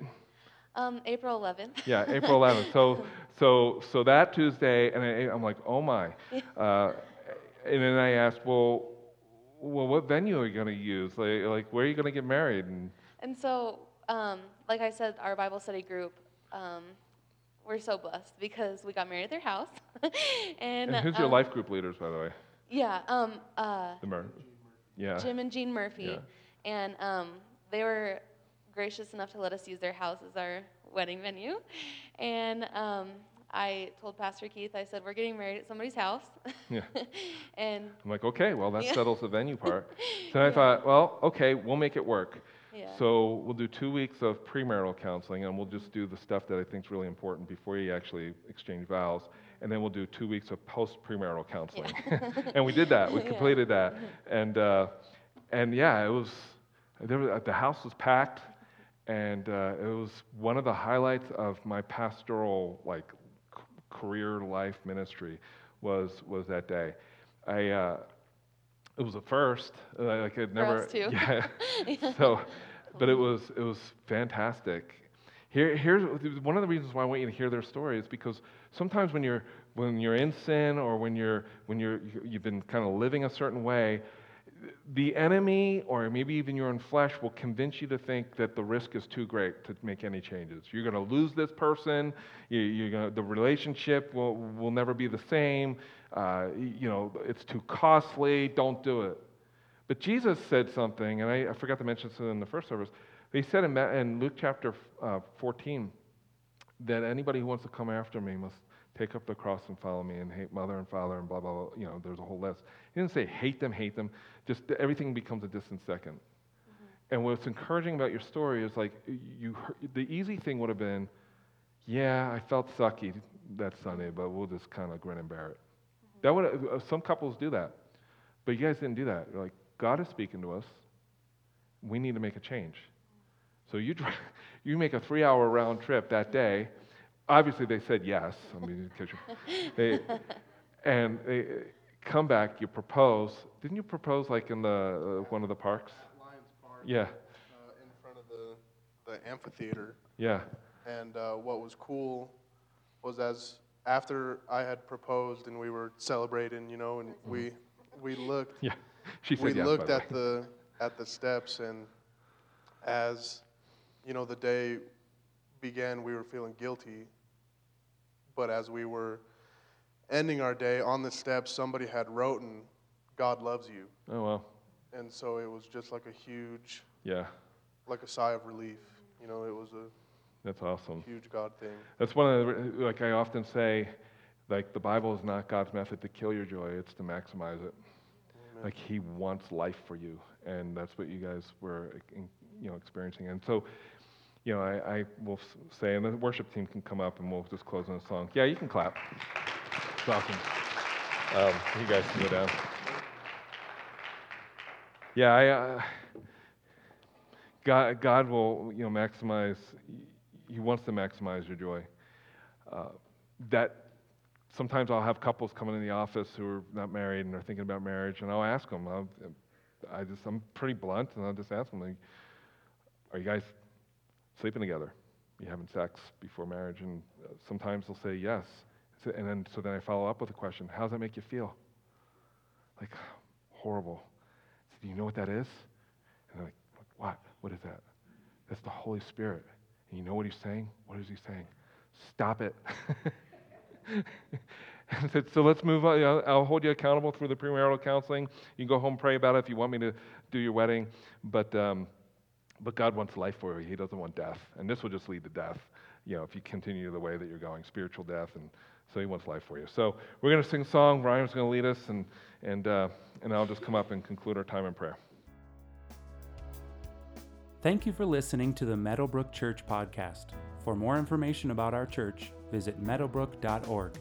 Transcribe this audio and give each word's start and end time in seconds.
um, 0.74 1.00
April 1.06 1.40
11th. 1.40 1.86
Yeah, 1.86 2.04
April 2.08 2.40
11th. 2.40 2.72
So 2.72 3.04
so 3.38 3.80
so 3.92 4.02
that 4.04 4.32
Tuesday, 4.32 4.92
and 4.92 5.02
I, 5.02 5.32
I'm 5.34 5.42
like, 5.42 5.56
oh 5.66 5.80
my. 5.80 6.10
Uh, 6.56 6.92
and 7.64 7.82
then 7.82 7.96
I 7.98 8.10
asked, 8.10 8.40
well, 8.44 8.88
well, 9.60 9.86
what 9.88 10.08
venue 10.08 10.38
are 10.40 10.46
you 10.46 10.54
going 10.54 10.66
to 10.66 10.72
use? 10.72 11.16
Like, 11.18 11.42
like 11.42 11.66
where 11.72 11.84
are 11.84 11.88
you 11.88 11.94
going 11.94 12.06
to 12.06 12.12
get 12.12 12.24
married? 12.24 12.66
And 12.66 12.90
And 13.20 13.36
so, 13.36 13.80
um, 14.08 14.40
like 14.68 14.80
I 14.80 14.90
said, 14.90 15.14
our 15.20 15.36
Bible 15.36 15.60
study 15.60 15.82
group, 15.82 16.12
um, 16.52 16.84
we're 17.70 17.78
so 17.78 17.96
blessed 17.96 18.34
because 18.40 18.82
we 18.84 18.92
got 18.92 19.08
married 19.08 19.22
at 19.22 19.30
their 19.30 19.38
house. 19.40 19.68
and 20.58 20.90
and 20.90 20.96
who's 20.96 21.16
your 21.16 21.26
um, 21.26 21.32
life 21.32 21.52
group 21.52 21.70
leaders, 21.70 21.94
by 21.96 22.10
the 22.10 22.18
way? 22.18 22.28
Yeah, 22.68 23.00
um, 23.06 23.34
uh, 23.56 23.94
The 24.00 24.08
Mer- 24.08 24.26
yeah. 24.96 25.18
Jim 25.18 25.38
and 25.38 25.52
Jean 25.52 25.72
Murphy, 25.72 26.04
Yeah. 26.04 26.18
and 26.64 26.96
um, 26.98 27.28
they 27.70 27.84
were 27.84 28.20
gracious 28.74 29.14
enough 29.14 29.30
to 29.32 29.40
let 29.40 29.52
us 29.52 29.68
use 29.68 29.78
their 29.78 29.92
house 29.92 30.18
as 30.28 30.36
our 30.36 30.62
wedding 30.92 31.22
venue. 31.22 31.60
And 32.18 32.64
um, 32.74 33.10
I 33.52 33.92
told 34.00 34.18
Pastor 34.18 34.48
Keith, 34.48 34.74
I 34.74 34.84
said, 34.84 35.02
"We're 35.04 35.12
getting 35.12 35.38
married 35.38 35.58
at 35.58 35.68
somebody's 35.68 35.94
house." 35.94 36.24
Yeah. 36.68 36.80
and 37.54 37.84
I'm 38.04 38.10
like, 38.10 38.24
okay, 38.24 38.54
well, 38.54 38.72
that 38.72 38.82
Yeah. 38.82 38.94
settles 38.94 39.20
the 39.20 39.28
venue 39.28 39.56
part. 39.56 39.88
So 40.32 40.44
I 40.44 40.52
thought, 40.52 40.86
well, 40.86 41.18
okay, 41.24 41.54
we'll 41.54 41.76
make 41.76 41.96
it 41.96 42.04
work. 42.06 42.44
Yeah, 42.80 42.96
So 42.98 43.42
we'll 43.44 43.54
do 43.54 43.66
two 43.68 43.90
weeks 43.90 44.22
of 44.22 44.44
premarital 44.44 44.96
counseling, 44.98 45.44
and 45.44 45.56
we'll 45.56 45.66
just 45.66 45.92
do 45.92 46.06
the 46.06 46.16
stuff 46.16 46.46
that 46.48 46.58
I 46.58 46.64
think 46.64 46.84
is 46.86 46.90
really 46.90 47.06
important 47.06 47.48
before 47.48 47.76
you 47.78 47.92
actually 47.94 48.34
exchange 48.48 48.86
vows. 48.88 49.22
And 49.62 49.70
then 49.70 49.80
we'll 49.80 49.90
do 49.90 50.06
two 50.06 50.26
weeks 50.28 50.50
of 50.50 50.64
post 50.66 50.98
premarital 51.06 51.48
counseling. 51.48 51.92
and 52.54 52.64
we 52.64 52.72
did 52.72 52.88
that. 52.88 53.12
We 53.12 53.20
Yeah. 53.20 53.28
completed 53.28 53.68
that. 53.68 53.94
And, 54.30 54.56
uh, 54.58 54.86
and 55.52 55.74
yeah, 55.74 56.04
it 56.04 56.08
was, 56.08 56.30
there 57.00 57.18
was, 57.18 57.42
the 57.44 57.52
house 57.52 57.84
was 57.84 57.92
packed, 57.94 58.40
and 59.06 59.48
uh, 59.48 59.72
it 59.80 59.86
was 59.86 60.10
one 60.38 60.56
of 60.56 60.64
the 60.64 60.72
highlights 60.72 61.30
of 61.36 61.58
my 61.64 61.82
pastoral, 61.82 62.80
like, 62.84 63.10
c- 63.56 63.62
career 63.90 64.40
life 64.40 64.76
ministry 64.84 65.38
was, 65.82 66.22
was 66.26 66.46
that 66.46 66.66
day. 66.68 66.94
I, 67.46 67.68
uh, 67.68 67.96
it 68.98 69.02
was 69.02 69.14
a 69.14 69.20
first. 69.22 69.72
Like 69.98 70.38
I'd 70.38 70.54
never. 70.54 70.86
too. 70.86 71.08
Yeah. 71.86 72.12
so, 72.18 72.40
but 72.98 73.08
it 73.08 73.14
was 73.14 73.40
it 73.56 73.62
was 73.62 73.78
fantastic. 74.06 74.94
Here, 75.50 75.76
here's 75.76 76.04
one 76.42 76.56
of 76.56 76.62
the 76.62 76.68
reasons 76.68 76.94
why 76.94 77.02
I 77.02 77.04
want 77.06 77.20
you 77.20 77.26
to 77.26 77.32
hear 77.32 77.50
their 77.50 77.62
story 77.62 77.98
is 77.98 78.06
because 78.06 78.40
sometimes 78.70 79.12
when 79.12 79.24
you're 79.24 79.42
when 79.74 79.98
you're 79.98 80.14
in 80.14 80.32
sin 80.46 80.78
or 80.78 80.96
when 80.96 81.16
you're 81.16 81.44
when 81.66 81.80
you're 81.80 82.00
you've 82.24 82.44
been 82.44 82.62
kind 82.62 82.86
of 82.86 82.94
living 82.94 83.24
a 83.24 83.30
certain 83.30 83.64
way, 83.64 84.00
the 84.94 85.14
enemy 85.16 85.82
or 85.88 86.08
maybe 86.08 86.34
even 86.34 86.54
your 86.54 86.68
own 86.68 86.78
flesh 86.78 87.12
will 87.20 87.30
convince 87.30 87.80
you 87.80 87.88
to 87.88 87.98
think 87.98 88.36
that 88.36 88.54
the 88.54 88.62
risk 88.62 88.94
is 88.94 89.06
too 89.08 89.26
great 89.26 89.64
to 89.64 89.76
make 89.82 90.04
any 90.04 90.20
changes. 90.20 90.62
You're 90.70 90.88
going 90.88 90.94
to 90.94 91.12
lose 91.12 91.32
this 91.34 91.50
person. 91.56 92.12
You, 92.48 92.90
to, 92.90 93.10
the 93.10 93.22
relationship 93.22 94.14
will 94.14 94.36
will 94.36 94.70
never 94.70 94.94
be 94.94 95.08
the 95.08 95.20
same. 95.28 95.78
Uh, 96.12 96.46
you 96.56 96.88
know, 96.88 97.12
it's 97.26 97.44
too 97.44 97.62
costly. 97.66 98.48
Don't 98.48 98.82
do 98.84 99.02
it. 99.02 99.18
But 99.90 99.98
Jesus 99.98 100.38
said 100.48 100.70
something, 100.72 101.20
and 101.20 101.28
I, 101.28 101.50
I 101.50 101.52
forgot 101.52 101.78
to 101.78 101.84
mention 101.84 102.10
this 102.10 102.20
in 102.20 102.38
the 102.38 102.46
first 102.46 102.68
service. 102.68 102.90
He 103.32 103.42
said 103.42 103.64
in, 103.64 103.74
Ma- 103.74 103.90
in 103.90 104.20
Luke 104.20 104.34
chapter 104.36 104.72
uh, 105.02 105.18
14 105.38 105.90
that 106.86 107.02
anybody 107.02 107.40
who 107.40 107.46
wants 107.46 107.64
to 107.64 107.68
come 107.70 107.90
after 107.90 108.20
me 108.20 108.36
must 108.36 108.54
take 108.96 109.16
up 109.16 109.26
the 109.26 109.34
cross 109.34 109.62
and 109.66 109.76
follow 109.80 110.04
me 110.04 110.18
and 110.18 110.30
hate 110.30 110.52
mother 110.52 110.78
and 110.78 110.88
father 110.88 111.18
and 111.18 111.28
blah, 111.28 111.40
blah, 111.40 111.52
blah. 111.52 111.70
You 111.76 111.86
know, 111.86 112.00
there's 112.04 112.20
a 112.20 112.22
whole 112.22 112.38
list. 112.38 112.60
He 112.94 113.00
didn't 113.00 113.12
say 113.12 113.26
hate 113.26 113.58
them, 113.58 113.72
hate 113.72 113.96
them. 113.96 114.10
Just 114.46 114.62
everything 114.78 115.12
becomes 115.12 115.42
a 115.42 115.48
distant 115.48 115.84
2nd 115.84 116.12
And 117.10 117.24
what's 117.24 117.48
encouraging 117.48 117.96
about 117.96 118.12
your 118.12 118.20
story 118.20 118.62
is 118.62 118.76
like, 118.76 118.92
you, 119.40 119.56
the 119.94 120.02
easy 120.02 120.36
thing 120.36 120.60
would 120.60 120.68
have 120.68 120.78
been, 120.78 121.08
yeah, 121.86 122.30
I 122.30 122.38
felt 122.48 122.68
sucky 122.78 123.12
that 123.56 123.74
Sunday, 123.82 124.10
but 124.10 124.30
we'll 124.30 124.46
just 124.46 124.70
kind 124.70 124.92
of 124.92 125.00
grin 125.00 125.18
and 125.18 125.28
bear 125.28 125.48
it. 125.48 125.58
That 126.22 126.32
would 126.32 126.44
uh, 126.44 126.78
some 126.78 127.00
couples 127.00 127.34
do 127.40 127.50
that, 127.50 127.72
but 128.44 128.52
you 128.52 128.64
guys 128.64 128.76
didn't 128.76 128.94
do 128.94 129.06
that. 129.06 129.26
You're 129.32 129.42
like 129.42 129.52
God 129.80 129.98
is 129.98 130.08
speaking 130.08 130.42
to 130.42 130.52
us. 130.52 130.64
We 131.82 131.98
need 131.98 132.12
to 132.14 132.20
make 132.20 132.36
a 132.36 132.40
change. 132.40 132.74
So 133.70 133.78
you 133.78 133.94
dri- 133.94 134.12
you 134.64 134.76
make 134.76 134.92
a 134.92 135.00
three-hour 135.00 135.48
round 135.48 135.80
trip 135.80 136.10
that 136.10 136.30
day. 136.30 136.68
Obviously, 137.30 137.64
they 137.64 137.80
said 137.80 138.04
yes. 138.04 138.34
I 138.54 138.66
mean, 138.66 138.90
'cause 138.98 139.08
you- 139.10 139.70
they, 139.76 140.00
and 140.84 141.18
they 141.26 141.40
uh, 141.40 141.44
come 142.02 142.26
back. 142.26 142.60
You 142.60 142.66
propose. 142.66 143.32
Didn't 143.62 143.76
you 143.76 143.82
propose 143.82 144.28
like 144.28 144.50
in 144.50 144.60
the 144.60 144.68
uh, 144.68 145.30
one 145.30 145.42
of 145.42 145.48
the 145.48 145.54
parks? 145.54 145.92
Lions 146.20 146.42
Park, 146.62 146.82
Yeah, 146.84 147.00
uh, 147.02 147.06
in 147.82 147.88
front 148.02 148.18
of 148.18 148.24
the, 148.28 149.12
the 149.12 149.30
amphitheater. 149.30 149.94
yeah, 150.18 150.40
And 150.86 151.16
uh, 151.16 151.32
what 151.34 151.62
was 151.62 151.74
cool 151.74 152.30
was 153.02 153.18
as 153.18 153.54
after 153.86 154.40
I 154.50 154.60
had 154.60 154.86
proposed 154.86 155.46
and 155.46 155.58
we 155.58 155.70
were 155.70 155.92
celebrating, 155.96 156.68
you 156.68 156.76
know, 156.76 157.00
and 157.00 157.14
we 157.26 157.52
we 158.02 158.14
looked 158.14 158.58
yeah. 158.60 158.74
She 159.22 159.36
said 159.36 159.44
we 159.44 159.52
yes. 159.54 159.66
looked 159.66 159.90
at 159.90 160.08
the 160.08 160.46
at 160.80 160.96
the 160.96 161.04
steps 161.06 161.60
and 161.60 161.86
as 162.86 163.42
you 164.06 164.14
know 164.14 164.24
the 164.24 164.36
day 164.36 164.78
began, 165.60 166.02
we 166.02 166.14
were 166.14 166.24
feeling 166.24 166.54
guilty. 166.58 167.06
But 168.34 168.50
as 168.50 168.70
we 168.70 168.84
were 168.84 169.20
ending 170.08 170.40
our 170.40 170.54
day 170.54 170.80
on 170.80 171.02
the 171.02 171.10
steps, 171.10 171.50
somebody 171.52 171.86
had 171.86 172.08
written, 172.08 172.62
God 173.16 173.42
loves 173.42 173.68
you. 173.68 173.84
Oh, 174.10 174.22
well. 174.22 174.44
And 174.92 175.12
so 175.12 175.38
it 175.38 175.46
was 175.46 175.64
just 175.66 175.92
like 175.92 176.06
a 176.06 176.12
huge, 176.12 176.82
Yeah. 177.04 177.26
like 177.86 178.02
a 178.02 178.08
sigh 178.08 178.32
of 178.32 178.46
relief. 178.46 178.78
You 179.20 179.28
know, 179.28 179.44
it 179.44 179.54
was 179.54 179.72
a 179.72 179.86
That's 180.44 180.62
awesome. 180.62 181.02
huge 181.02 181.28
God 181.30 181.52
thing. 181.60 181.76
That's 181.98 182.14
one 182.14 182.32
of 182.32 182.46
the, 182.78 182.84
like 182.84 183.02
I 183.02 183.10
often 183.12 183.44
say, 183.44 183.88
like 184.48 184.72
the 184.72 184.80
Bible 184.80 185.14
is 185.14 185.22
not 185.22 185.46
God's 185.48 185.72
method 185.74 186.00
to 186.00 186.08
kill 186.08 186.32
your 186.32 186.46
joy, 186.46 186.68
it's 186.70 186.94
to 186.94 187.02
maximize 187.02 187.62
it. 187.64 187.74
Like 188.62 188.74
He 188.74 188.98
wants 188.98 189.50
life 189.50 189.76
for 189.86 189.96
you, 189.96 190.18
and 190.46 190.76
that's 190.76 190.96
what 190.98 191.08
you 191.08 191.18
guys 191.18 191.42
were, 191.60 192.00
you 192.60 192.70
know, 192.70 192.76
experiencing. 192.76 193.28
And 193.28 193.42
so, 193.44 193.64
you 194.44 194.54
know, 194.54 194.60
I, 194.60 194.98
I 194.98 195.04
will 195.24 195.40
say, 195.78 195.94
and 195.94 196.04
the 196.04 196.10
worship 196.10 196.52
team 196.52 196.66
can 196.66 196.82
come 196.82 197.00
up, 197.00 197.18
and 197.20 197.30
we'll 197.30 197.46
just 197.50 197.64
close 197.64 197.86
on 197.88 197.96
a 197.96 198.06
song. 198.08 198.28
Yeah, 198.34 198.44
you 198.44 198.56
can 198.56 198.68
clap. 198.68 198.96
It's 199.98 200.08
awesome. 200.08 200.36
Um, 201.34 201.54
you 201.80 201.86
guys 201.86 202.04
can 202.12 202.22
go 202.22 202.28
down. 202.28 202.50
Yeah, 205.14 205.34
I. 205.34 205.48
Uh, 205.48 205.82
God, 207.64 208.00
God 208.00 208.28
will, 208.28 208.72
you 208.74 208.82
know, 208.82 208.90
maximize. 208.90 209.58
He 210.48 210.58
wants 210.58 210.84
to 210.84 210.92
maximize 210.92 211.46
your 211.46 211.56
joy. 211.56 211.82
Uh, 212.72 212.88
that 213.50 213.89
sometimes 214.56 214.90
I'll 214.90 215.02
have 215.02 215.20
couples 215.20 215.52
coming 215.54 215.74
in 215.74 215.82
the 215.82 215.90
office 215.90 216.28
who 216.36 216.46
are 216.46 216.62
not 216.72 216.92
married 216.92 217.26
and 217.26 217.34
are 217.34 217.42
thinking 217.42 217.62
about 217.62 217.82
marriage, 217.82 218.20
and 218.22 218.30
I'll 218.30 218.44
ask 218.44 218.68
them. 218.70 218.88
I'll, 218.88 219.08
I 219.92 220.04
just 220.04 220.20
I'm 220.26 220.42
pretty 220.54 220.74
blunt, 220.74 221.10
and 221.16 221.24
I'll 221.24 221.32
just 221.32 221.52
ask 221.52 221.70
them, 221.70 221.80
like, 221.80 221.96
"Are 223.12 223.18
you 223.18 223.24
guys 223.24 223.42
sleeping 224.40 224.60
together? 224.60 224.92
you 225.40 225.48
having 225.48 225.66
sex 225.72 226.00
before 226.20 226.46
marriage?" 226.46 226.80
And 226.80 227.02
uh, 227.24 227.32
sometimes 227.48 227.86
they'll 227.86 227.98
say 228.02 228.14
yes, 228.14 228.44
So- 229.04 229.12
and 229.16 229.26
then 229.26 229.46
so 229.54 229.60
then 229.60 229.72
I 229.74 229.80
follow 229.80 230.06
up 230.06 230.20
with 230.20 230.30
a 230.30 230.34
question: 230.34 230.68
How 230.72 230.82
does 230.82 230.90
that 230.92 230.98
make 231.00 231.16
you 231.16 231.22
feel? 231.30 231.54
Like 232.80 232.90
horrible. 233.52 234.02
Said, 234.70 234.82
Do 234.82 234.88
you 234.88 234.94
know 234.94 235.04
what 235.04 235.14
that 235.16 235.28
is? 235.28 235.46
And 236.32 236.36
they're 236.36 236.44
like, 236.44 236.54
What? 236.98 237.18
What 237.40 237.52
is 237.52 237.60
that? 237.64 237.80
That's 238.48 238.60
the 238.62 238.70
Holy 238.70 239.00
Spirit. 239.00 239.44
And 239.90 239.98
you 239.98 240.04
know 240.04 240.14
what 240.14 240.26
he's 240.26 240.36
saying? 240.42 240.68
What 240.86 240.98
is 240.98 241.06
he 241.08 241.14
saying? 241.26 241.46
Stop 242.14 242.42
it. 242.42 242.54
So 245.32 245.42
let's 245.42 245.62
move 245.62 245.84
on. 245.84 246.02
I'll 246.26 246.44
hold 246.44 246.64
you 246.64 246.70
accountable 246.70 247.12
through 247.12 247.28
the 247.28 247.36
premarital 247.36 247.82
counseling. 247.82 248.24
You 248.56 248.64
can 248.64 248.66
go 248.66 248.78
home, 248.78 248.96
pray 248.96 249.14
about 249.14 249.36
it 249.36 249.38
if 249.38 249.48
you 249.48 249.56
want 249.56 249.72
me 249.72 249.78
to 249.78 249.94
do 250.30 250.38
your 250.38 250.52
wedding. 250.52 250.86
But, 251.24 251.54
um, 251.54 251.86
but 252.60 252.74
God 252.74 252.96
wants 252.96 253.16
life 253.16 253.36
for 253.38 253.60
you. 253.60 253.68
He 253.68 253.76
doesn't 253.76 253.96
want 253.96 254.16
death. 254.16 254.38
And 254.58 254.68
this 254.68 254.82
will 254.82 254.90
just 254.90 255.08
lead 255.08 255.22
to 255.24 255.30
death, 255.30 255.58
you 256.06 256.16
know, 256.16 256.24
if 256.24 256.34
you 256.34 256.40
continue 256.40 256.90
the 256.90 256.98
way 256.98 257.16
that 257.16 257.28
you're 257.28 257.38
going, 257.38 257.62
spiritual 257.64 258.04
death. 258.04 258.30
And 258.34 258.50
so 258.92 259.00
He 259.00 259.06
wants 259.06 259.26
life 259.26 259.44
for 259.46 259.58
you. 259.58 259.66
So 259.72 259.94
we're 260.20 260.30
going 260.30 260.42
to 260.42 260.48
sing 260.48 260.62
a 260.62 260.64
song. 260.64 261.02
Ryan's 261.02 261.32
going 261.32 261.46
to 261.46 261.50
lead 261.50 261.64
us, 261.64 261.88
and, 261.88 262.04
and, 262.42 262.66
uh, 262.66 262.88
and 263.22 263.32
I'll 263.32 263.46
just 263.46 263.62
come 263.62 263.76
up 263.76 263.92
and 263.92 264.04
conclude 264.04 264.36
our 264.36 264.44
time 264.44 264.66
in 264.66 264.74
prayer. 264.74 264.96
Thank 267.62 267.86
you 267.86 267.92
for 267.92 268.06
listening 268.06 268.54
to 268.54 268.64
the 268.64 268.76
Meadowbrook 268.76 269.32
Church 269.32 269.64
podcast. 269.66 270.26
For 270.64 270.76
more 270.76 270.98
information 270.98 271.50
about 271.50 271.74
our 271.74 271.86
church, 271.86 272.32
visit 272.50 272.82
meadowbrook.org. 272.82 273.92